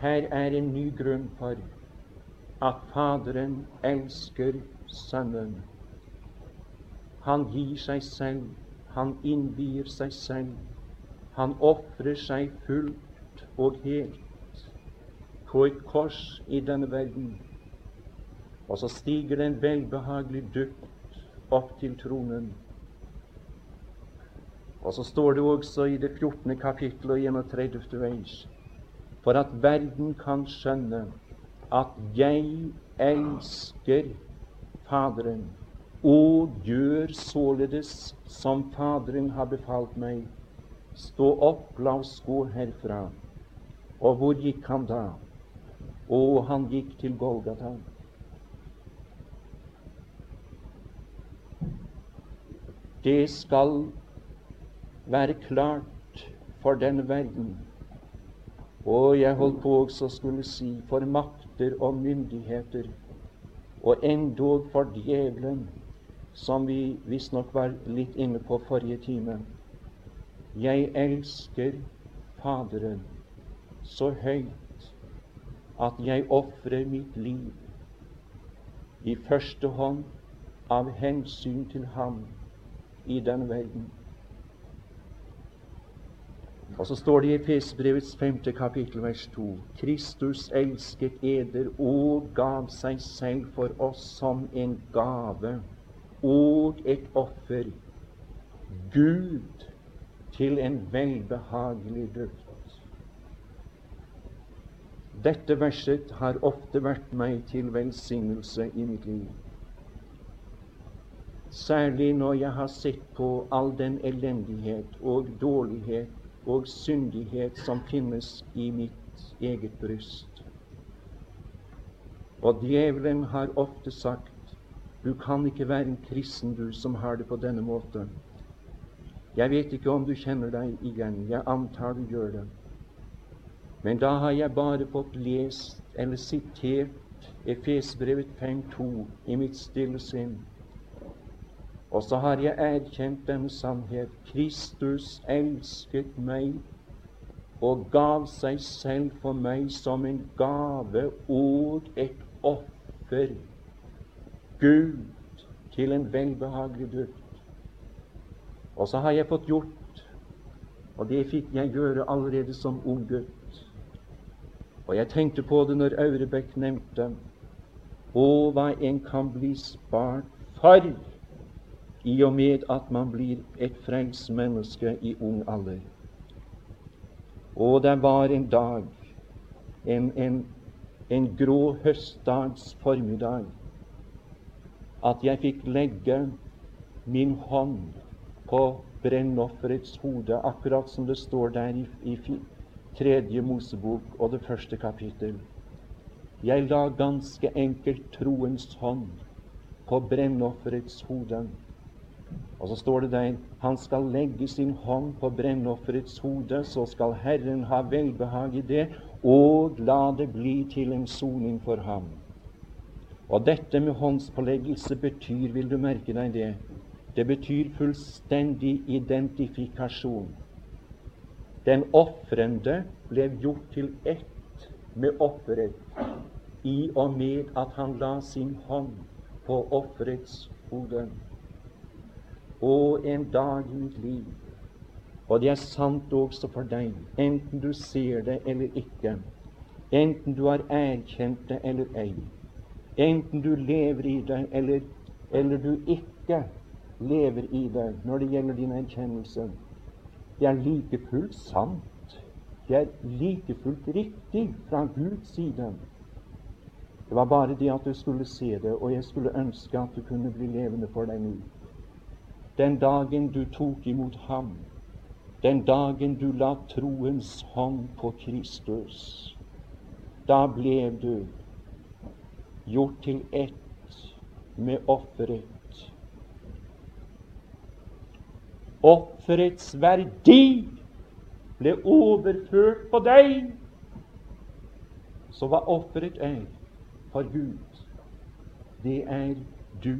[0.00, 1.56] Her er en ny grunn for
[2.62, 4.52] at Faderen elsker
[4.86, 5.62] Sønnen.
[7.26, 8.46] Han gir seg selv,
[8.94, 10.54] han innvier seg selv.
[11.38, 14.64] Han ofrer seg fullt og helt
[15.50, 17.34] på et kors i denne verden.
[18.68, 22.50] Og så stiger det en velbehagelig duft opp til tronen.
[24.82, 26.58] Og så står det også i det 14.
[26.58, 28.00] kapittel og 31.
[28.00, 28.48] vers
[29.24, 31.02] for at verden kan skjønne
[31.74, 34.14] at jeg elsker
[34.88, 35.42] Faderen
[36.02, 40.22] og gjør således som Faderen har befalt meg.
[40.94, 43.02] Stå opp, la oss gå herfra.
[44.00, 45.02] Og hvor gikk han da?
[46.08, 47.74] Og han gikk til Golgata.
[53.04, 53.90] Det skal
[55.08, 56.24] være klart
[56.62, 57.56] for denne verden.
[58.84, 62.88] Og jeg holdt på også skulle si for makter og myndigheter,
[63.82, 65.68] og endog for djevelen
[66.32, 69.40] som vi visstnok var litt inne på forrige time.
[70.54, 71.72] Jeg elsker
[72.42, 73.00] Faderen
[73.82, 74.92] så høyt
[75.80, 77.50] at jeg ofrer mitt liv
[79.02, 80.04] i første hånd
[80.70, 82.20] av hensyn til ham
[83.06, 83.97] i denne verden.
[86.76, 89.46] Og så står det i Efesbrevets femte kapittel, vers to
[89.80, 95.54] Kristus elsket eder og gav seg selv for oss som en gave
[96.22, 97.70] og et offer.
[98.92, 99.64] Gud
[100.36, 102.44] til en velbehagelig duft.
[105.24, 109.32] Dette verset har ofte vært meg til velsignelse i mitt liv.
[111.50, 116.17] Særlig når jeg har sett på all den elendighet og dårlighet
[116.48, 120.42] og syndighet som finnes i mitt eget bryst.
[122.42, 124.32] Og djevelen har ofte sagt
[125.04, 128.10] du kan ikke være en kristen, du som har det på denne måten.
[129.36, 131.28] Jeg vet ikke om du kjenner deg igjen.
[131.30, 132.46] Jeg antar du gjør det.
[133.82, 136.90] Men da har jeg bare fått lest eller sitert
[137.46, 140.40] Efesbrevet 5.2 i mitt stille sinn.
[141.90, 144.10] Og så har jeg erkjent denne sannhet.
[144.28, 146.58] Kristus elsket meg
[147.64, 153.32] og gav seg selv for meg som en gave og et offer.
[154.60, 155.08] Gud
[155.74, 157.24] til en velbehagelig duft.
[158.76, 160.04] Og så har jeg fått gjort,
[160.98, 163.64] og det fikk jeg gjøre allerede som ung gutt.
[164.86, 167.10] Og jeg tenkte på det når Aurebekk nevnte
[168.14, 170.86] Å, hva en kan bli spart for
[172.04, 175.80] i og med at man blir et frelst menneske i ung alder.
[177.56, 178.84] Og det var en dag,
[179.84, 180.46] en, en,
[181.10, 183.46] en grå høstdags formiddag,
[185.04, 186.20] at jeg fikk legge
[187.04, 187.94] min hånd
[188.50, 188.62] på
[189.02, 192.16] brennofferets hode, akkurat som det står der i, i
[192.98, 195.38] tredje Mosebok og det første kapittel.
[196.42, 199.08] Jeg la ganske enkelt troens hånd
[199.88, 201.48] på brennofferets hode.
[202.58, 207.14] Og så står det der han skal legge sin hånd på brennofferets hode, så skal
[207.22, 208.88] Herren ha velbehag i det,
[209.22, 212.10] og la det bli til en soning for ham.
[213.28, 216.50] Og dette med håndspåleggelse betyr, vil du merke deg det,
[217.16, 220.30] det betyr fullstendig identifikasjon.
[221.66, 225.74] Den ofrende ble gjort til ett med offeret
[226.64, 228.94] i og med at han la sin hånd
[229.46, 231.08] på offerets hode
[232.60, 234.24] og en dag i mitt liv.
[235.28, 239.18] Og det er sant også for deg, enten du ser det eller ikke,
[239.92, 242.14] enten du har erkjent det eller ei,
[242.96, 244.80] enten du lever i det eller,
[245.30, 246.44] eller du ikke
[247.00, 249.50] lever i det når det gjelder din erkjennelse.
[250.38, 251.84] Det er like fullt sant.
[252.68, 255.74] Det er like fullt riktig fra Guds side.
[257.08, 260.02] Det var bare det at du skulle se det, og jeg skulle ønske at du
[260.02, 261.36] kunne bli levende for deg nå
[262.58, 264.56] den dagen du tok imot ham,
[265.42, 269.36] den dagen du la troens hånd på Kristus,
[270.28, 271.26] da ble du
[272.66, 274.00] gjort til ett
[274.56, 275.84] med offeret.
[278.82, 280.66] Offerets verdi
[281.58, 283.32] ble overført på deg.
[285.30, 286.42] Så hva offeret er
[287.14, 287.82] for Gud,
[288.82, 289.34] det er
[289.82, 289.94] du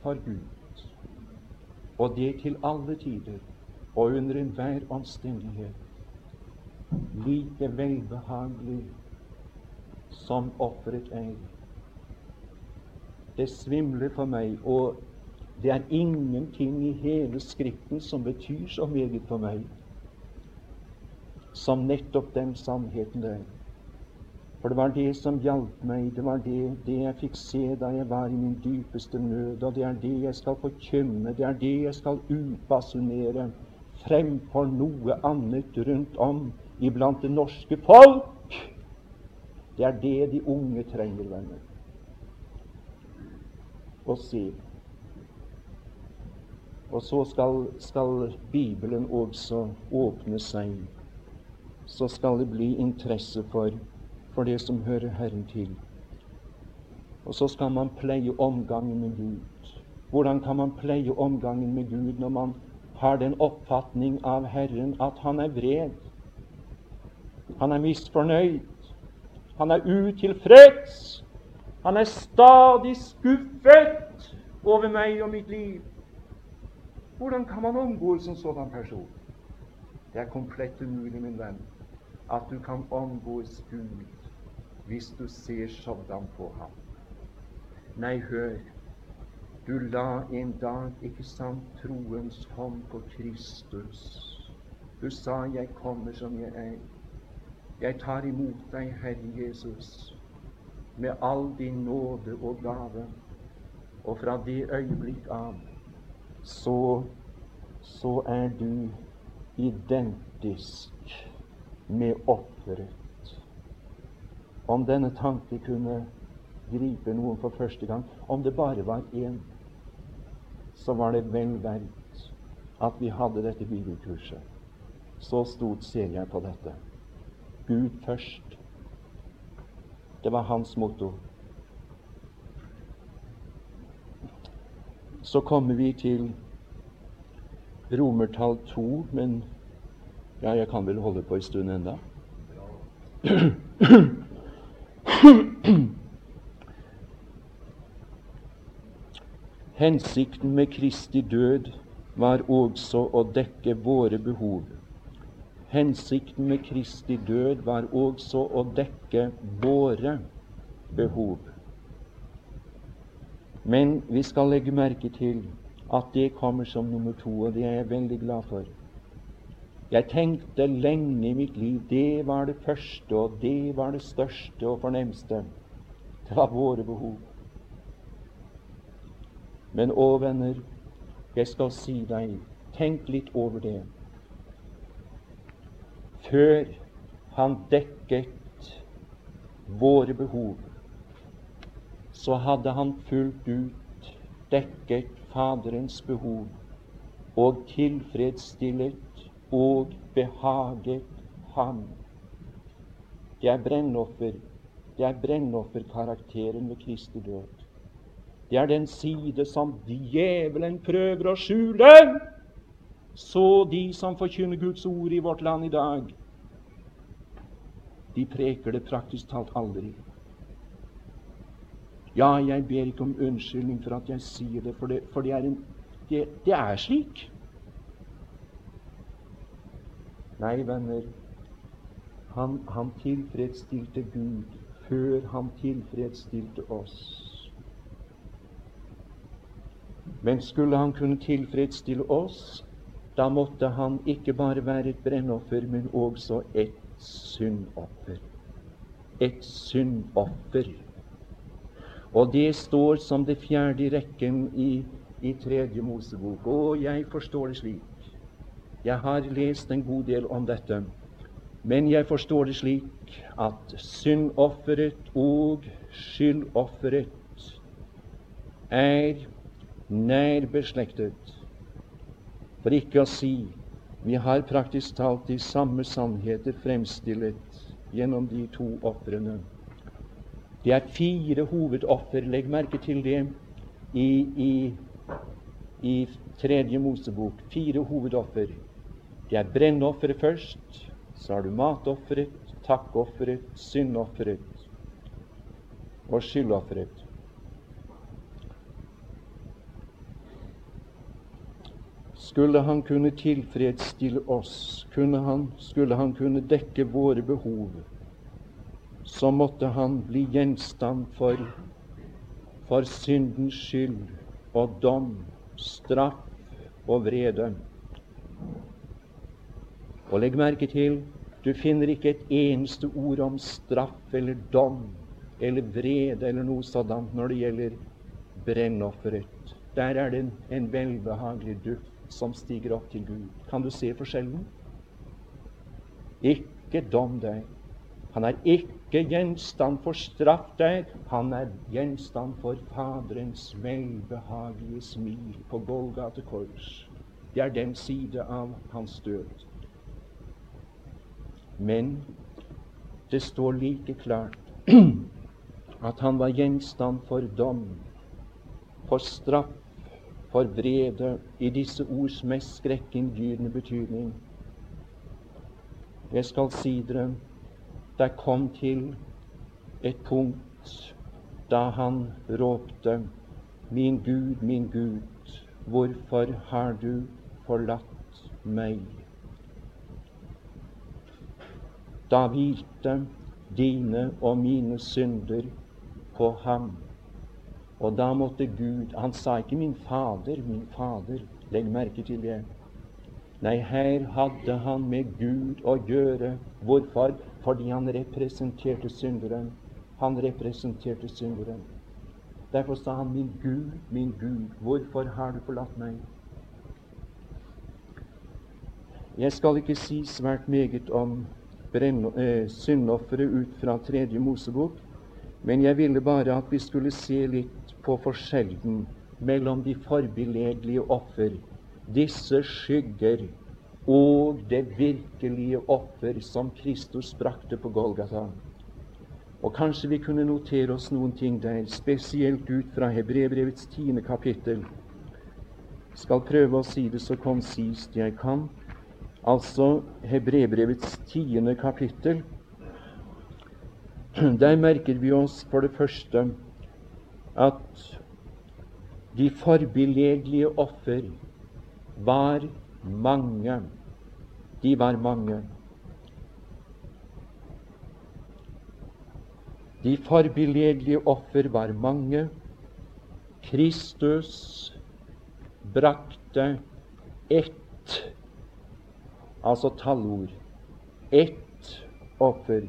[0.00, 0.53] for Gud
[1.98, 3.38] og det til alle tider
[3.94, 5.74] og under enhver omstendighet,
[7.26, 8.84] like velbehagelig
[10.10, 11.34] som offeret er.
[13.36, 15.00] Det svimler for meg, og
[15.62, 19.62] det er ingenting i hele Skriften som betyr så meget for meg
[21.54, 23.42] som nettopp den sannheten der.
[24.64, 27.90] For det var det som hjalp meg, det var det, det, jeg fikk se da
[27.92, 29.60] jeg var i min dypeste nød.
[29.62, 33.50] Og det er det jeg skal forkynne, det er det jeg skal utbasunere
[34.06, 36.40] fremfor noe annet rundt om
[36.80, 38.56] iblant det norske folk.
[39.76, 41.60] Det er det de unge trenger, venner.
[44.08, 44.44] Å se.
[46.88, 50.78] Og så skal, skal Bibelen også åpne seg.
[51.84, 53.76] Så skal det bli interesse for
[54.34, 55.76] for det som hører Herren til.
[57.24, 59.70] Og så skal man pleie omgangen med Gud.
[60.10, 62.54] Hvordan kan man pleie omgangen med Gud når man
[62.96, 65.90] har den oppfatning av Herren at han er vred?
[67.58, 68.60] Han er misfornøyd.
[69.56, 71.24] Han er utilfreds.
[71.84, 75.82] Han er stadig skuffet over meg og mitt liv.
[77.16, 79.08] Hvordan kan man omgås en sådan person?
[80.12, 81.58] Det er komplett umulig, min venn,
[82.32, 84.06] at du kan omgås Gud
[84.86, 86.70] hvis du ser sådan på ham.
[87.96, 88.58] Nei, hør.
[89.66, 94.00] Du la en dag, ikke sant, troens hånd på Kristus.
[95.00, 96.78] Du sa, 'Jeg kommer som jeg er'.
[97.80, 100.16] Jeg tar imot deg, Herre Jesus,
[100.96, 103.06] med all din nåde og gave.
[104.04, 105.54] Og fra det øyeblikk av
[106.42, 107.02] så,
[107.80, 108.90] så er du
[109.56, 110.92] identisk
[111.88, 113.03] med offeret.
[114.66, 116.06] Om denne tanke kunne
[116.72, 119.36] gripe noen for første gang, om det bare var én,
[120.74, 122.32] så var det vel verdt
[122.80, 124.40] at vi hadde dette bibelkurset.
[125.18, 126.72] Så stort ser jeg på dette.
[127.66, 128.58] Gud først.
[130.24, 131.12] Det var hans motto.
[135.22, 136.32] Så kommer vi til
[137.92, 139.44] romertall to, men
[140.42, 141.96] ja, jeg kan vel holde på en stund enda.
[149.74, 151.72] Hensikten med Kristi død
[152.14, 154.62] var også å dekke våre behov.
[155.74, 159.30] Hensikten med Kristi død var også å dekke
[159.62, 160.18] våre
[160.94, 161.38] behov.
[163.64, 165.42] Men vi skal legge merke til
[165.92, 168.64] at det kommer som nummer to, og det er jeg veldig glad for.
[169.94, 174.66] Jeg tenkte lenge i mitt liv det var det første, og det var det største
[174.66, 175.44] og fornemste.
[176.28, 177.20] Det var våre behov.
[179.70, 180.58] Men å, venner,
[181.36, 182.40] jeg skal si deg,
[182.74, 183.84] tenk litt over det.
[186.26, 186.74] Før
[187.38, 188.70] han dekket
[189.78, 190.58] våre behov,
[192.10, 194.10] så hadde han fullt ut
[194.50, 196.48] dekket Faderens behov
[197.38, 199.13] og tilfredsstillet
[199.54, 201.02] og behaget
[201.54, 201.84] ham.
[203.42, 204.32] Det er brennoffer.
[204.96, 207.48] Det er brennofferkarakteren ved Kristi død.
[208.50, 211.90] Det er den side som djevelen prøver å skjule.
[213.14, 216.08] Så de som forkynner Guds ord i vårt land i dag,
[218.16, 219.92] de preker det praktisk talt aldri.
[222.14, 225.32] Ja, jeg ber ikke om unnskyldning for at jeg sier det, for det, for det,
[225.34, 225.56] er, en,
[226.10, 227.24] det, det er slik.
[230.42, 231.04] Nei, venner,
[232.34, 234.56] han, han tilfredsstilte Gud
[234.88, 236.96] før han tilfredsstilte oss.
[240.22, 242.64] Men skulle han kunne tilfredsstille oss,
[243.16, 248.18] da måtte han ikke bare være et brennoffer, men også et syndoffer.
[249.20, 250.72] Et syndoffer.
[252.12, 254.84] Og det står som det fjerde i rekken i,
[255.20, 256.46] i Tredje Mosebok.
[256.46, 257.93] Og jeg forstår det slik.
[258.84, 260.82] Jeg har lest en god del om dette.
[261.62, 267.46] Men jeg forstår det slik at syndofferet og skyldofferet
[268.70, 269.24] er
[269.88, 271.32] nær beslektet.
[272.60, 273.54] For ikke å si
[274.04, 277.62] vi har praktisk talt de samme sannheter fremstillet
[277.94, 279.38] gjennom de to ofrene.
[280.64, 282.28] Det er fire hovedoffer.
[282.28, 283.22] Legg merke til det
[283.92, 284.08] i,
[284.48, 284.52] i,
[285.80, 285.94] i
[286.40, 287.40] Tredje Mosebok.
[287.52, 288.52] Fire hovedoffer.
[289.30, 292.34] Det er brennofferet først, så har du matofferet,
[292.66, 294.68] takkofferet, syndofferet
[296.08, 297.04] og skyldofferet.
[302.14, 307.70] Skulle han kunne tilfredsstille oss, kunne han, skulle han kunne dekke våre behov,
[309.04, 311.38] så måtte han bli gjenstand for,
[312.68, 314.08] for syndens skyld
[314.56, 315.12] og dom,
[315.56, 316.24] straff
[316.88, 317.52] og vrede.
[320.14, 321.00] Og legg merke til
[321.42, 324.84] du finner ikke et eneste ord om straff eller dom
[325.42, 327.72] eller vrede eller noe sådant når det gjelder
[328.46, 329.54] brennofferet.
[329.74, 333.32] Der er det en, en velbehagelig duft som stiger opp til Gud.
[333.50, 334.44] Kan du se forskjellen?
[336.22, 337.42] Ikke dom deg.
[338.14, 340.84] Han er ikke gjenstand for straff der.
[341.10, 346.86] Han er gjenstand for Faderens velbehagelige smil på Golgate kors.
[347.34, 349.44] Det er den side av hans død.
[351.58, 352.04] Men
[353.10, 354.52] det står like klart
[355.82, 357.64] at han var gjenstand for dom,
[358.88, 359.52] for straff,
[360.32, 364.14] for vrede, i disse ords mest skrekkinngytende betydning.
[366.12, 367.14] Jeg skal si dere
[367.98, 368.96] det kom til
[369.80, 370.74] et punkt
[371.50, 373.02] da han råpte,
[373.70, 375.02] Min Gud, min Gud,
[375.64, 377.06] hvorfor har du
[377.46, 379.03] forlatt meg?
[382.10, 383.06] Da hvilte
[383.56, 385.42] dine og mine synder
[386.16, 386.72] på ham.
[387.80, 391.26] Og da måtte Gud Han sa ikke 'min Fader, min Fader'.
[391.50, 392.44] Legg merke til det.
[393.40, 396.38] Nei, her hadde han med Gud å gjøre.
[396.60, 397.14] Hvorfor?
[397.44, 399.52] Fordi han representerte synderen.
[399.98, 401.60] Han representerte synderen.
[402.52, 406.00] Derfor sa han, 'Min Gud, min Gud, hvorfor har du forlatt meg?'
[409.18, 411.26] Jeg skal ikke si svært meget om
[411.74, 414.78] syndofferet ut fra Tredje Mosebok,
[415.42, 418.84] men jeg ville bare at vi skulle se litt på forskjellen
[419.24, 421.36] mellom de forbilledlige offer,
[421.84, 423.26] disse skygger,
[423.86, 428.30] og det virkelige offer som Kristus brakte på Golgata.
[429.44, 434.64] Og kanskje vi kunne notere oss noen ting der, spesielt ut fra Hebrebrevets tiende kapittel.
[435.94, 438.48] Skal prøve å si det så konsist jeg kan
[439.26, 442.22] altså Hebrebrevets tiende kapittel.
[444.14, 446.28] Der merker vi oss for det første
[447.34, 447.84] at
[449.16, 451.02] de forbilledlige offer
[451.96, 452.46] var
[452.82, 453.60] mange.
[454.62, 455.42] De var mange.
[459.84, 462.28] De forbilledlige offer var mange.
[463.42, 464.30] Kristus
[465.74, 466.58] brakte
[467.30, 468.14] ett
[469.44, 470.32] altså tallord.
[471.12, 471.86] Ett
[472.20, 472.68] offer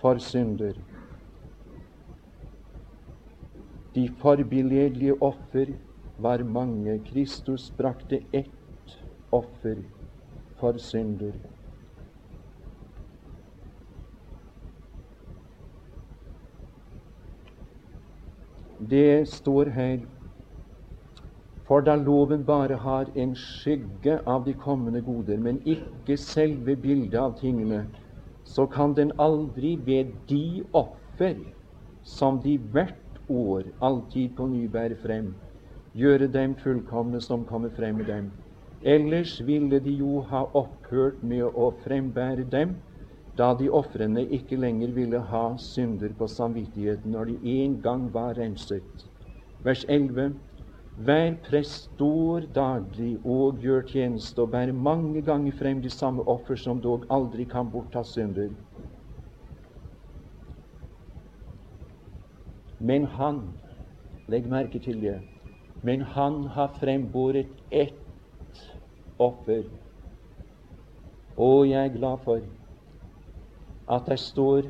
[0.00, 0.74] for synder.
[3.94, 5.74] De forbilledlige offer
[6.18, 6.98] var mange.
[7.06, 8.96] Kristus brakte ett
[9.32, 9.82] offer
[10.60, 11.32] for synder.
[18.90, 20.19] Det står her
[21.70, 27.14] for da loven bare har en skygge av de kommende goder, men ikke selve bildet
[27.20, 27.84] av tingene,
[28.42, 31.36] så kan den aldri ved de offer
[32.02, 35.30] som de hvert år alltid på ny bærer frem,
[35.94, 38.32] gjøre dem fullkomne som kommer frem med dem.
[38.82, 42.80] Ellers ville de jo ha opphørt med å frembære dem,
[43.38, 48.34] da de ofrene ikke lenger ville ha synder på samvittigheten når de en gang var
[48.42, 49.06] renset.
[49.62, 50.32] Vers 11.
[50.94, 56.56] Hver prest står daglig og gjør tjeneste og bærer mange ganger frem de samme offer
[56.56, 58.50] som dog aldri kan bortta synder.
[62.80, 63.42] Men han
[64.30, 65.18] Legg merke til det.
[65.82, 68.60] Men han har frembåret ett
[69.18, 69.64] offer.
[71.36, 72.44] Og jeg er glad for
[73.90, 74.68] at det står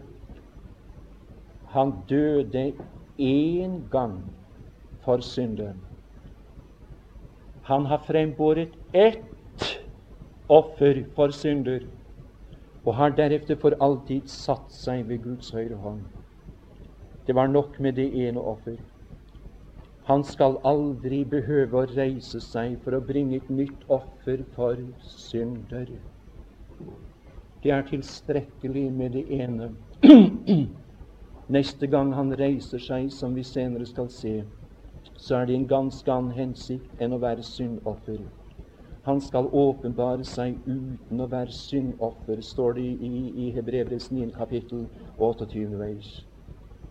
[1.74, 2.72] han døde
[3.20, 4.16] én gang
[5.04, 5.89] for synderen.
[7.70, 9.62] Han har frembåret ett
[10.46, 11.84] offer for synder
[12.82, 16.00] og har deretter for alltid satt seg ved Guds høyre hånd.
[17.28, 18.80] Det var nok med det ene offer.
[20.10, 25.92] Han skal aldri behøve å reise seg for å bringe et nytt offer for synder.
[27.62, 29.76] Det er tilstrekkelig med det ene.
[31.54, 34.40] Neste gang han reiser seg, som vi senere skal se,
[35.20, 38.22] så er det en ganske annen hensikt enn å være syndoffer.
[39.08, 43.12] Han skal åpenbare seg uten å være syndoffer, står det i,
[43.44, 44.30] i Hebrevets 9.
[44.36, 44.86] kapittel
[45.18, 45.66] 28.
[45.80, 46.08] vers.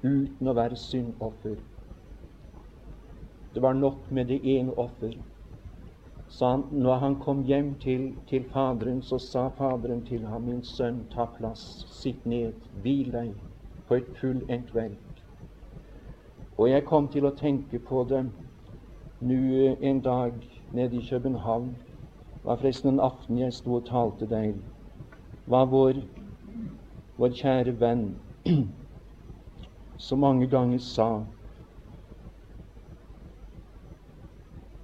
[0.03, 1.57] Uten å være syndoffer.
[3.53, 5.17] Det var nok med det ene offer.
[6.29, 10.61] Så han, når han kom hjem til, til Faderen, så sa Faderen til ham, min
[10.63, 12.53] sønn, ta plass, sitt ned,
[12.83, 13.33] hvil deg
[13.89, 15.08] på et fullendt verk.
[16.59, 18.25] Og jeg kom til å tenke på det
[19.23, 19.35] nå
[19.79, 20.33] en dag
[20.75, 21.69] nede i København.
[21.71, 24.57] Det var forresten en aften jeg sto og talte der.
[25.45, 26.01] var vår,
[27.17, 28.03] vår kjære venn
[30.07, 31.07] så mange ganger sa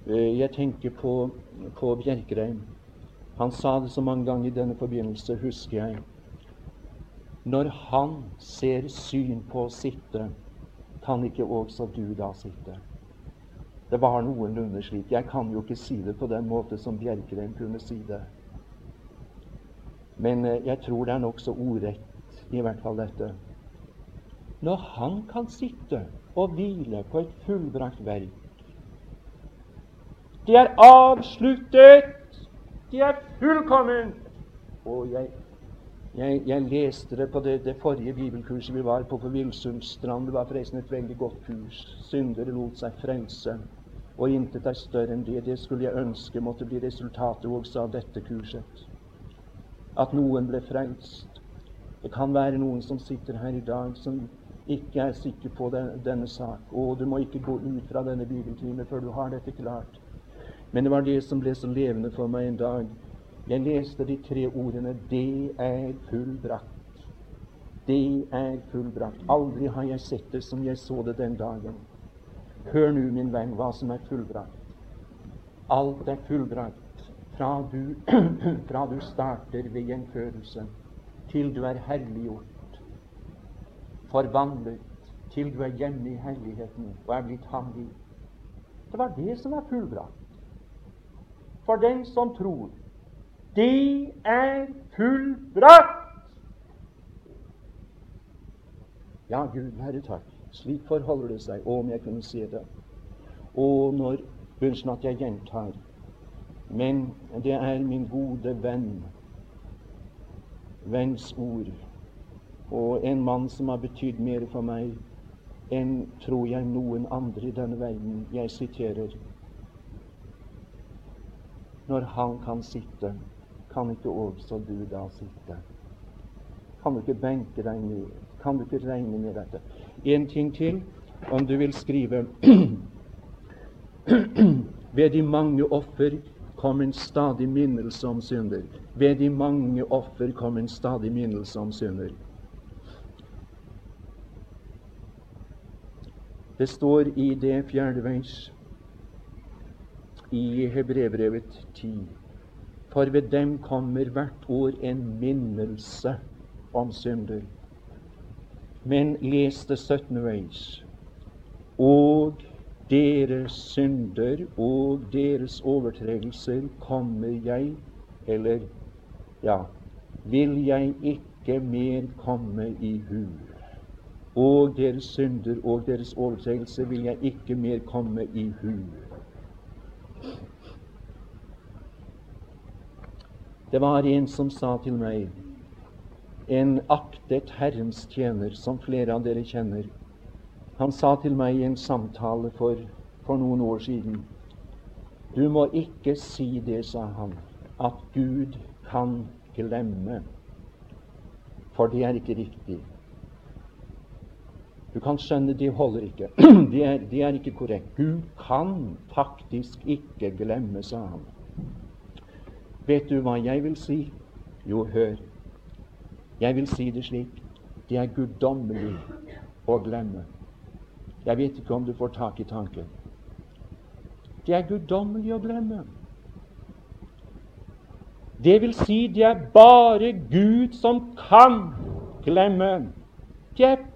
[0.06, 1.30] eh, Jeg tenker på,
[1.76, 2.64] på Bjerkreim.
[3.36, 6.02] Han sa det så mange ganger i denne forbindelse, husker jeg.
[7.44, 10.30] Når han ser syn på å sitte
[11.06, 12.76] kan ikke også du da sitte?
[13.90, 15.12] Det var noenlunde slik.
[15.12, 18.20] Jeg kan jo ikke si det på den måte som Bjerkreim kunne si det.
[20.16, 22.00] Men eh, jeg tror det er nokså ordrett,
[22.50, 23.34] i hvert fall dette.
[24.60, 28.28] Når han kan sitte og hvile på et fullbrakt verk
[30.46, 32.14] Det er avsluttet!
[32.90, 34.14] Det er fullkomment!
[34.84, 35.28] Og jeg
[36.16, 40.26] jeg, jeg, leste det på det, det, forrige bibelkurset vi var på på Villsundstrand.
[40.26, 41.80] Det var forresten et veldig godt kurs.
[42.08, 43.58] Syndere lot seg frelse.
[44.16, 45.44] Og intet er større enn det.
[45.44, 48.86] Det skulle jeg ønske måtte bli resultatet også av dette kurset.
[49.96, 51.42] At noen ble frelst.
[52.02, 54.22] Det kan være noen som sitter her i dag, som
[54.66, 56.72] ikke er sikker på den, denne sak.
[56.72, 60.00] Og du må ikke gå ut fra denne bibeltime før du har dette klart.
[60.72, 62.88] Men det var det som ble så levende for meg en dag.
[63.48, 67.06] Jeg leste de tre ordene 'Det er fullbrakt'.
[67.86, 69.22] Det er fullbrakt.
[69.28, 71.74] Aldri har jeg sett det som jeg så det den dagen.
[72.72, 74.56] Hør nå, min venn, hva som er fullbrakt.
[75.70, 77.94] Alt er fullbrakt fra du,
[78.68, 80.66] fra du starter ved gjenfødelse,
[81.28, 82.80] til du er herliggjort,
[84.10, 84.80] forvandlet,
[85.30, 88.02] til du er hjemme i herligheten og er blitt ham lik.
[88.92, 90.40] Det var det som var fullbrakt.
[91.66, 92.70] For den som tror.
[93.56, 96.02] Det er fullbrakt!
[99.30, 100.22] Ja, Gud være takk.
[100.50, 101.66] Slik forholder det seg.
[101.66, 102.62] Om jeg kunne se det.
[103.54, 104.20] Og når
[104.60, 105.72] Unnskyld at jeg gjentar.
[106.70, 109.04] Men det er min gode venn,
[110.84, 111.66] venns ord,
[112.70, 114.94] og en mann som har betydd mer for meg
[115.70, 118.26] enn, tror jeg, noen andre i denne verden.
[118.32, 119.16] Jeg siterer
[121.86, 123.14] Når han kan sitte,
[123.76, 125.58] kan ikke også du da sitte?
[126.82, 128.06] Kan du ikke benke deg ned?
[128.40, 129.60] Kan du ikke regne med dette?
[130.04, 130.82] En ting til,
[131.30, 132.26] om du vil skrive
[134.96, 136.10] Ved de mange offer
[136.56, 138.62] kom en stadig minnelse om synder.
[138.94, 142.08] Ved de mange offer kom en stadig minnelse om synder.
[146.58, 148.52] Det står i det fjerde vers
[150.30, 152.08] i Hebrevbrevet 10.
[152.96, 156.14] For ved dem kommer hvert år en minnelse
[156.74, 157.42] om synder.
[158.84, 160.22] Men les det 17.
[160.24, 160.84] veis.
[161.78, 162.40] Og
[162.90, 167.74] deres synder og deres overtredelser kommer jeg,
[168.26, 168.64] eller
[169.42, 169.58] ja,
[170.24, 173.26] vil jeg ikke mer komme i hu.
[174.36, 178.72] Og deres synder og deres overtredelser vil jeg ikke mer komme i hu.
[183.76, 185.26] Det var en som sa til meg,
[186.48, 189.84] en aktet Herrens tjener, som flere av dere kjenner,
[190.78, 192.80] han sa til meg i en samtale for,
[193.28, 194.16] for noen år siden
[195.36, 197.36] Du må ikke si det, sa han,
[197.76, 198.56] at Gud
[198.88, 199.18] kan
[199.60, 200.22] glemme.
[201.76, 202.80] For det er ikke riktig.
[204.94, 206.32] Du kan skjønne, det holder ikke.
[206.72, 207.92] Det er, det er ikke korrekt.
[208.00, 211.32] Gud kan faktisk ikke glemme, sa han.
[212.86, 213.98] Vet du hva jeg vil si?
[214.66, 215.16] Jo, hør.
[216.40, 217.42] Jeg vil si det slik.
[217.88, 218.96] Det er guddommelig
[219.66, 220.24] å glemme.
[221.26, 222.88] Jeg vet ikke om du får tak i tanken.
[224.46, 225.84] Det er guddommelig å glemme.
[228.42, 231.72] Det vil si, det er bare Gud som kan
[232.22, 232.92] glemme.
[233.56, 233.86] Det er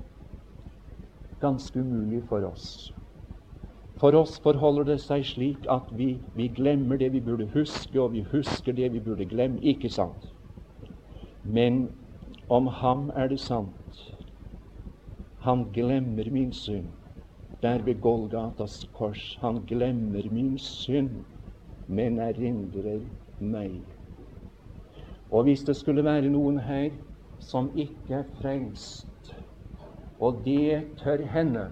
[1.41, 2.95] ganske umulig for oss.
[4.01, 8.15] For oss forholder det seg slik at vi, vi, glemmer det vi burde huske, og
[8.15, 9.61] vi husker det vi burde glemme.
[9.61, 10.31] Ikke sant?
[11.45, 11.91] Men
[12.49, 14.01] om ham er det sant.
[15.45, 16.89] Han glemmer min synd
[17.63, 19.37] der ved Golgatas kors.
[19.41, 21.25] Han glemmer min synd,
[21.87, 23.03] men erindrer
[23.39, 23.83] meg.
[25.31, 26.89] Og hvis det skulle være noen her
[27.39, 29.35] som ikke er frelst,
[30.21, 31.69] og det tør hende,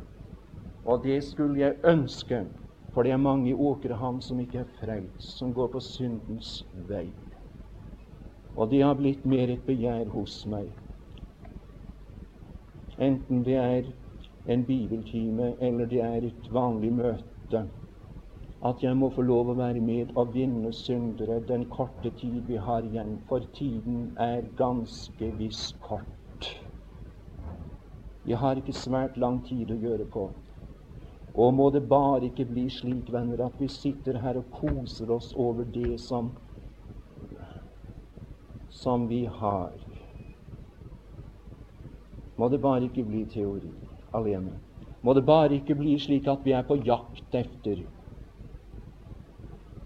[0.89, 2.47] og det skulle jeg ønske,
[2.95, 7.11] for det er mange i Åkrehamn som ikke er frelst, som går på syndens vei.
[8.57, 10.71] Og det har blitt mer et begjær hos meg.
[12.99, 13.93] Enten det er
[14.49, 17.63] en bibeltime eller det er et vanlig møte,
[18.65, 22.57] at jeg må få lov å være med og vinne syndere den korte tid vi
[22.57, 26.49] har igjen, for tiden er ganske visst kort.
[28.25, 30.31] Vi har ikke svært lang tid å gjøre på.
[31.39, 35.31] Og må det bare ikke bli slik, venner, at vi sitter her og koser oss
[35.39, 36.33] over det som,
[38.75, 39.77] som vi har.
[42.39, 43.71] Må det bare ikke bli teori
[44.15, 44.57] alene.
[45.03, 47.87] Må det bare ikke bli slik at vi er på jakt efter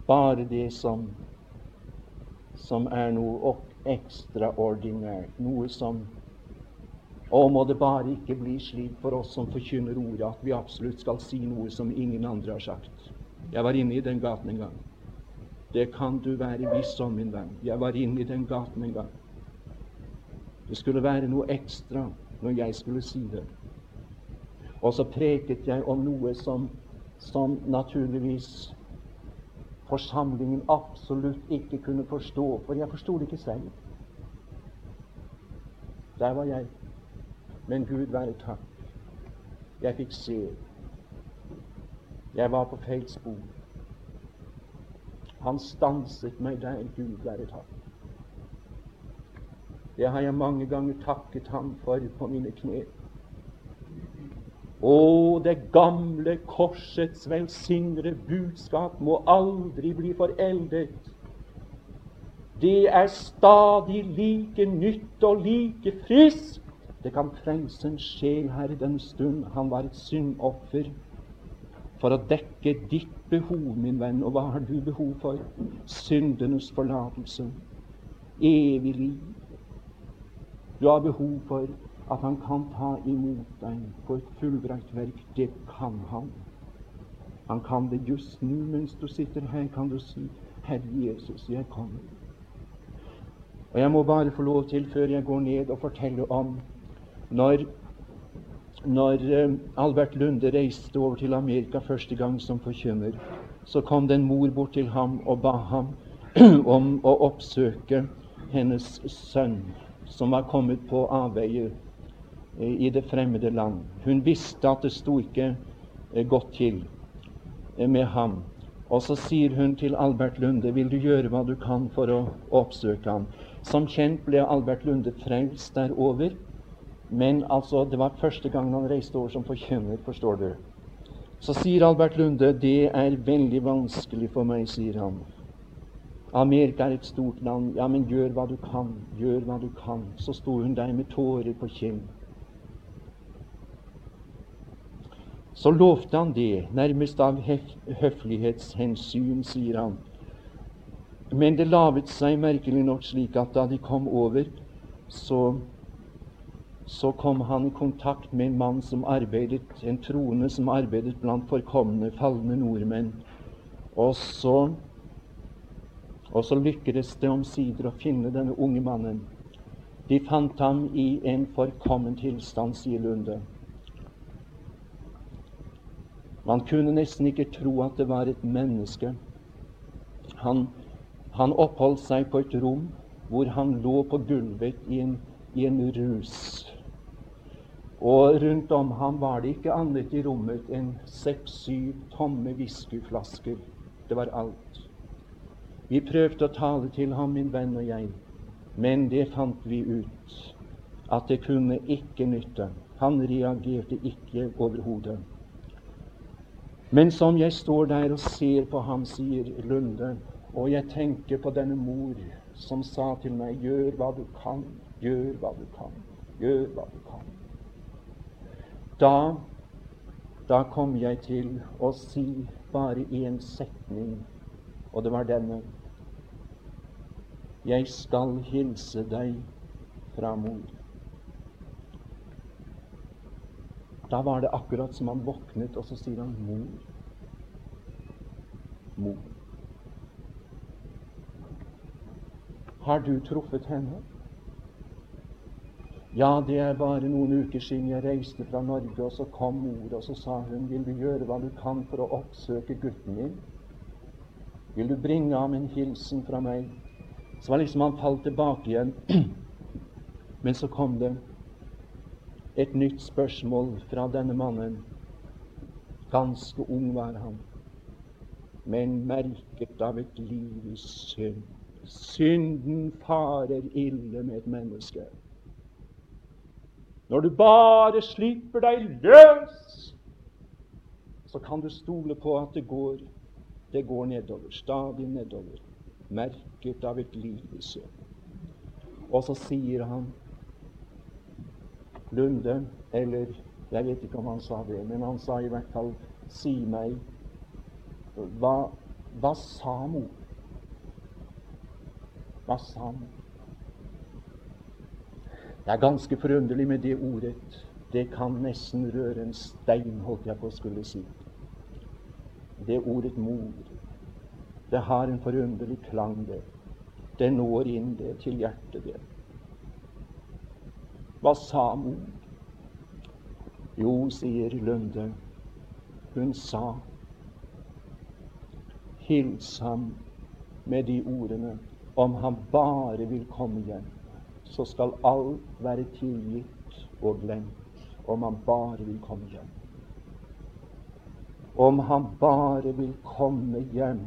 [0.07, 1.07] bare det som,
[2.55, 3.55] som er noe
[3.89, 6.03] ekstraordinært, noe som
[7.33, 11.01] Og må det bare ikke bli slik for oss som forkynner ordet, at vi absolutt
[11.01, 13.13] skal si noe som ingen andre har sagt.
[13.53, 14.75] Jeg var inne i den gaten en gang.
[15.73, 17.55] Det kan du være viss om, min venn.
[17.65, 19.09] Jeg var inne i den gaten en gang.
[20.69, 22.05] Det skulle være noe ekstra
[22.45, 23.47] når jeg skulle si det.
[24.83, 26.69] Og så preket jeg om noe som,
[27.19, 28.75] som naturligvis
[29.89, 33.73] forsamlingen absolutt ikke kunne forstå, for jeg forsto det ikke selv.
[36.19, 36.69] Der var jeg.
[37.67, 38.69] Men Gud være takk.
[39.81, 40.39] Jeg fikk se.
[42.35, 43.43] Jeg var på feil spor.
[45.43, 47.69] Han stanset meg der, Gud være takk.
[49.97, 52.85] Det har jeg mange ganger takket ham for på mine kne.
[54.83, 54.95] Å,
[55.45, 60.97] det gamle korsets velsignede budskap må aldri bli foreldet.
[62.63, 66.62] Det er stadig like nytt og like friskt.
[67.03, 69.45] Det kan frelse en sjel her i denne stund.
[69.55, 70.91] Han var et syndoffer
[72.01, 74.23] for å dekke ditt behov, min venn.
[74.23, 75.41] Og hva har du behov for?
[75.87, 77.49] Syndenes forlatelse.
[78.39, 79.19] Evig liv.
[80.81, 81.67] Du har behov for
[82.11, 85.27] at han kan ta imot deg på et fullbrakt verk.
[85.37, 86.31] Det kan han.
[87.49, 90.29] Han kan det just nå mens du sitter her, kan du si,
[90.63, 91.99] Herre Jesus, jeg kommer.
[93.73, 96.61] Og Jeg må bare få lov til, før jeg går ned, og fortelle om
[97.33, 97.65] når,
[98.85, 103.17] når eh, Albert Lunde reiste over til Amerika første gang som forkynner,
[103.65, 105.93] så kom det en mor bort til ham og ba ham
[106.77, 108.05] om å oppsøke
[108.53, 109.61] hennes sønn,
[110.05, 113.85] som var kommet på avveie eh, i det fremmede land.
[114.05, 116.83] Hun visste at det sto ikke eh, godt til
[117.77, 118.43] med ham.
[118.93, 122.19] Og så sier hun til Albert Lunde, vil du gjøre hva du kan for å
[122.53, 123.25] oppsøke ham?
[123.65, 126.35] Som kjent ble Albert Lunde frelst derover.
[127.13, 130.49] Men altså, det var første gang han reiste over som forkynner, forstår du.
[131.41, 135.19] Så sier Albert Lunde det er veldig vanskelig for meg, sier han.
[136.33, 137.75] Amerika er et stort land.
[137.77, 138.95] Ja, men gjør hva du kan.
[139.19, 140.07] Gjør hva du kan.
[140.17, 142.01] Så sto hun der med tårer på kinn.
[145.53, 147.43] Så lovte han det, nærmest av
[148.01, 149.99] høflighetshensyn, sier han.
[151.33, 154.49] Men det laget seg merkelig nok slik at da de kom over,
[155.13, 155.53] så
[156.93, 161.47] så kom han i kontakt med en mann som arbeidet, en troende som arbeidet blant
[161.49, 163.15] forkomne, falne nordmenn.
[163.97, 164.75] Og så,
[166.31, 169.23] og så lykkes det omsider å finne denne unge mannen.
[170.11, 173.39] De fant ham i en forkommen tilstand, sier Lunde.
[176.45, 179.15] Man kunne nesten ikke tro at det var et menneske.
[180.45, 180.67] Han,
[181.39, 182.91] han oppholdt seg på et rom
[183.33, 185.17] hvor han lå på gulvet i en,
[185.57, 186.62] i en rus.
[188.03, 193.61] Og rundt om ham var det ikke annet i rommet enn seks-syv tomme whiskyflasker.
[194.09, 194.81] Det var alt.
[195.87, 198.09] Vi prøvde å tale til ham, min venn og jeg,
[198.75, 200.35] men det fant vi ut
[201.13, 202.73] at det kunne ikke nytte.
[202.99, 205.21] Han reagerte ikke overhodet.
[206.91, 210.17] Men som jeg står der og ser på ham, sier Lunde,
[210.53, 212.19] og jeg tenker på denne mor
[212.55, 214.67] som sa til meg, gjør hva du kan,
[215.01, 215.95] gjør hva du kan,
[216.43, 217.42] gjør hva du kan.
[219.03, 219.35] Da,
[220.49, 221.47] da kom jeg til
[221.83, 222.23] å si
[222.71, 224.13] bare én setning,
[224.93, 225.57] og det var denne
[227.67, 229.41] Jeg skal hilse deg
[230.15, 230.63] fra mor.
[234.15, 236.71] Da var det akkurat som han våknet, og så sier han mor.
[239.03, 239.19] Mor.
[242.87, 244.03] Har du truffet henne?
[246.15, 249.95] Ja, det er bare noen uker siden jeg reiste fra Norge, og så kom mor,
[249.97, 253.39] og så sa hun, vil du gjøre hva du kan for å oppsøke gutten min?
[254.77, 256.67] Vil du bringe ham en hilsen fra meg?
[257.41, 258.93] Så var liksom han falt tilbake igjen.
[260.45, 261.15] Men så kom det
[262.61, 264.77] et nytt spørsmål fra denne mannen.
[266.13, 267.39] Ganske ung var han,
[268.69, 271.41] men merket av et liv i synd.
[271.89, 275.07] Synden farer ille med et menneske.
[277.13, 279.97] Når du bare slipper deg løs,
[281.29, 283.03] så kan du stole på at det går,
[283.73, 285.59] det går nedover, stadig nedover,
[286.09, 287.93] merket av et liv i søvn.
[289.11, 290.09] Og så sier han
[292.17, 292.57] Lunde,
[292.93, 293.29] eller
[293.71, 295.93] jeg vet ikke om han sa det, men han sa i hvert fall
[296.33, 296.97] Si meg,
[298.17, 298.57] hva,
[299.21, 300.09] hva sa mor?
[302.49, 303.22] Hva sa mor?
[305.65, 307.67] Det er ganske forunderlig med det ordet.
[307.93, 311.03] Det kan nesten røre en stein, holdt jeg på å skulle si.
[312.67, 313.53] Det ordet mor.
[314.71, 316.41] Det har en forunderlig klang, det.
[317.19, 318.99] Det når inn det til hjertet, det.
[321.23, 322.01] Hva sa mor?
[323.79, 325.13] Jo, sier Lunde,
[326.15, 326.75] hun sa
[329.07, 329.93] Hils ham
[330.65, 331.59] med de ordene
[331.97, 333.87] om han bare vil komme hjem
[334.53, 339.53] så skal alt være tilgitt og glemt om han bare vil komme hjem.
[341.57, 344.05] Om han bare vil komme hjem.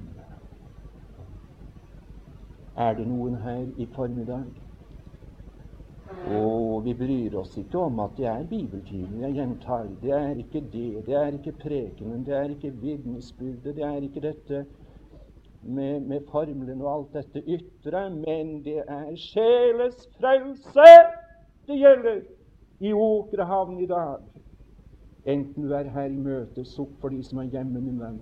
[2.76, 4.46] Er det noen her i formiddag?
[6.36, 9.22] Og vi bryr oss ikke om at det er bibeltimen.
[9.22, 11.06] Jeg gjentar, det er ikke det.
[11.08, 14.66] Det er ikke prekenen, det er ikke vitnesbyrdet, det er ikke dette
[15.66, 20.90] med, med formelen og alt dette ytre, men det er sjeles frelse
[21.68, 22.22] det gjelder
[22.80, 24.22] i Åkrehavn i dag.
[25.26, 28.20] Enten du er her i møte, sukk for de som er hjemme, min venn.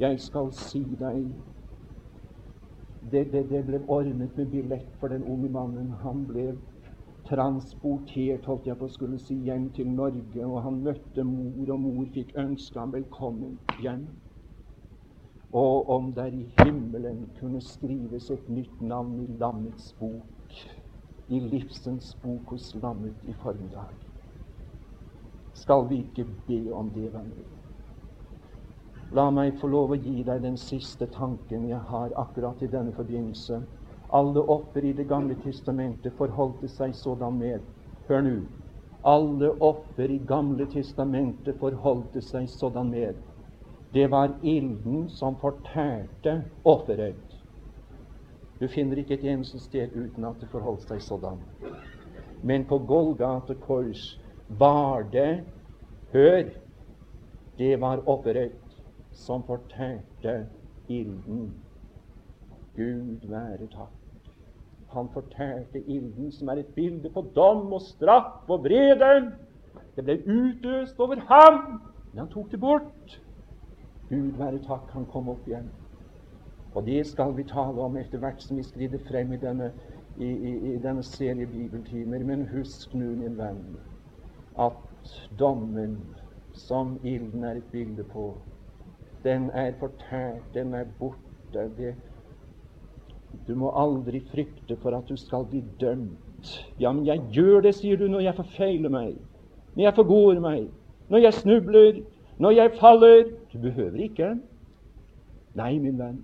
[0.00, 1.28] Jeg skal si deg
[3.00, 5.92] det, det, det ble ordnet med billett for den unge mannen.
[6.02, 6.50] Han ble
[7.28, 11.80] transportert holdt jeg på å skulle si, hjem til Norge, og han møtte mor, og
[11.80, 14.08] mor fikk ønske ham velkommen hjem.
[15.52, 20.58] Og om der i himmelen kunne skrives et nytt navn i lammets bok,
[21.28, 23.90] i livsens bok hos lammet i formiddag,
[25.54, 27.48] skal vi ikke be om det, venner.
[29.10, 32.94] La meg få lov å gi deg den siste tanken jeg har akkurat i denne
[32.94, 33.58] forbindelse.
[34.14, 37.66] Alle offer i Det gamle testamentet forholdte seg sådan med
[38.06, 38.36] Hør nå.
[39.02, 43.18] Alle offer i Gamle testamentet forholdte seg sådan med.
[43.94, 47.36] Det var ilden som fortærte offeret.
[48.60, 51.40] Du finner ikke et eneste sted uten at det forholdt seg sådan.
[52.42, 55.44] Men på Golgata kors var det
[56.12, 56.44] Hør!
[57.58, 58.52] Det var offeret
[59.12, 60.46] som fortærte
[60.88, 61.54] ilden.
[62.76, 63.96] Gud være takk.
[64.92, 69.32] Han fortærte ilden, som er et bilde på dom og straff og vrede.
[69.96, 71.60] Det ble utøst over ham,
[72.12, 73.20] men han tok det bort.
[74.10, 75.68] Gud være takk, han kom opp igjen.
[76.74, 79.70] Og det skal vi tale om etter hvert som vi skrider frem i denne,
[80.18, 82.24] i, i, i denne serie bibeltimer.
[82.26, 83.64] Men husk nå, min venn,
[84.58, 85.96] at dommen
[86.54, 88.32] som ilden er et bilde på,
[89.24, 91.66] den er fortært, den er borte.
[91.78, 91.94] Det,
[93.46, 96.54] du må aldri frykte for at du skal bli dømt.
[96.80, 99.14] Ja, men jeg gjør det, sier du, når jeg forfeiler meg,
[99.74, 100.70] når jeg forgår meg,
[101.10, 102.00] når jeg snubler,
[102.38, 103.22] når jeg faller.
[103.52, 104.34] Du behøver ikke.
[105.58, 106.18] Nei, min venn,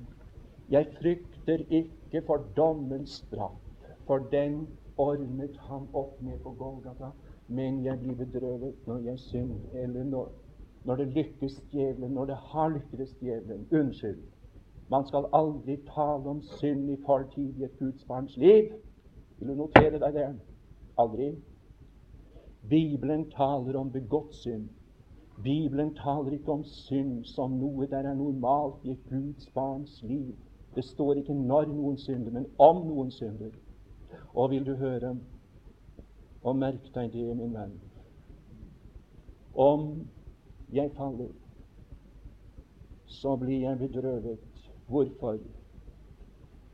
[0.70, 3.59] jeg frykter ikke for dommens straff,
[4.07, 4.66] for den
[4.97, 7.11] ordnet han opp med på Golgata.
[7.49, 10.31] Men jeg blir bedrøvet når jeg synder, eller når,
[10.85, 13.66] når det lykkes djevelen, når det har lykkes djevelen.
[13.72, 14.22] Unnskyld.
[14.91, 18.70] Man skal aldri tale om synd i fortid i et Guds barns liv.
[19.39, 20.27] Vil du notere deg det?
[20.99, 21.33] Aldri.
[22.70, 24.68] Bibelen taler om begått synd.
[25.43, 30.32] Bibelen taler ikke om synd som noe der er normalt i et Guds barns liv.
[30.74, 33.53] Det står ikke når noen synder, men om noen synder.
[34.34, 35.16] Og vil du høre,
[36.43, 37.74] og merk deg det, min venn
[39.55, 39.87] Om
[40.72, 41.32] jeg faller,
[43.07, 44.39] så blir jeg bedrøvet.
[44.89, 45.39] Hvorfor?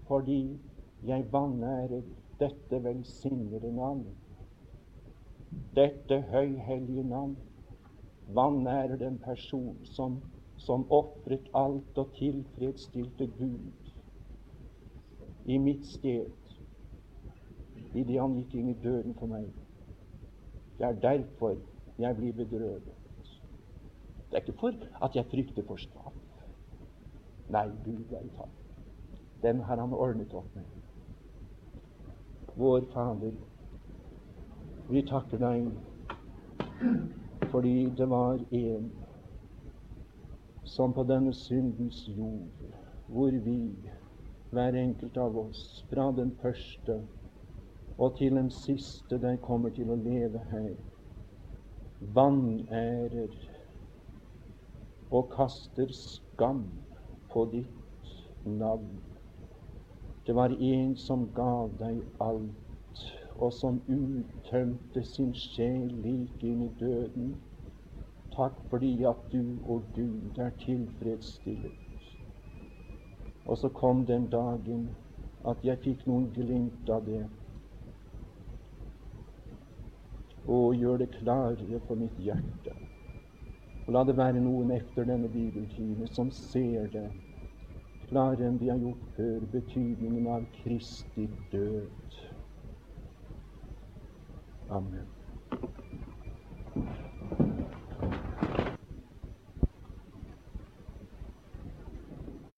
[0.07, 0.59] Fordi
[1.07, 2.03] jeg vanærer
[2.41, 4.07] dette velsignede navn.
[5.77, 7.37] Dette høyhellige navn
[8.35, 10.21] vanærer den person som,
[10.57, 13.93] som ofret alt og tilfredsstilte Gud
[15.45, 16.31] i mitt sted
[17.93, 19.49] idet han gikk inn i døden for meg.
[20.79, 21.57] Det er derfor
[22.01, 22.99] jeg blir bedrøvet.
[24.31, 26.17] Det er ikke for at jeg frykter for straff.
[27.53, 28.55] Nei, Gud være takk.
[29.43, 30.65] Den har han ordnet opp med.
[32.57, 33.35] Vår Fader,
[34.89, 35.69] vi takker deg
[37.53, 38.93] fordi det var en
[40.65, 42.49] som på denne syndens jord,
[43.07, 43.59] hvor vi,
[44.51, 46.97] hver enkelt av oss, fra den første
[47.99, 50.73] og til den siste der kommer til å leve her,
[52.17, 53.37] vanærer
[55.13, 56.65] og kaster skam
[57.33, 58.13] på ditt
[58.49, 58.97] navn.
[60.27, 62.62] Det var en som gav deg alt
[63.43, 67.33] og som uttømte sin sjel like inn i døden.
[68.37, 72.07] Takk fordi at du og Gud er tilfredsstillet.
[73.45, 74.85] Og så kom den dagen
[75.51, 77.25] at jeg fikk noen glimt av det.
[80.47, 82.77] Og gjør det klarere for mitt hjerte.
[83.87, 87.09] Og la det være noen etter denne bibeltime som ser det
[88.07, 92.02] klarere enn de har gjort før, betydningen av Kristi død.
[94.73, 95.09] Amen.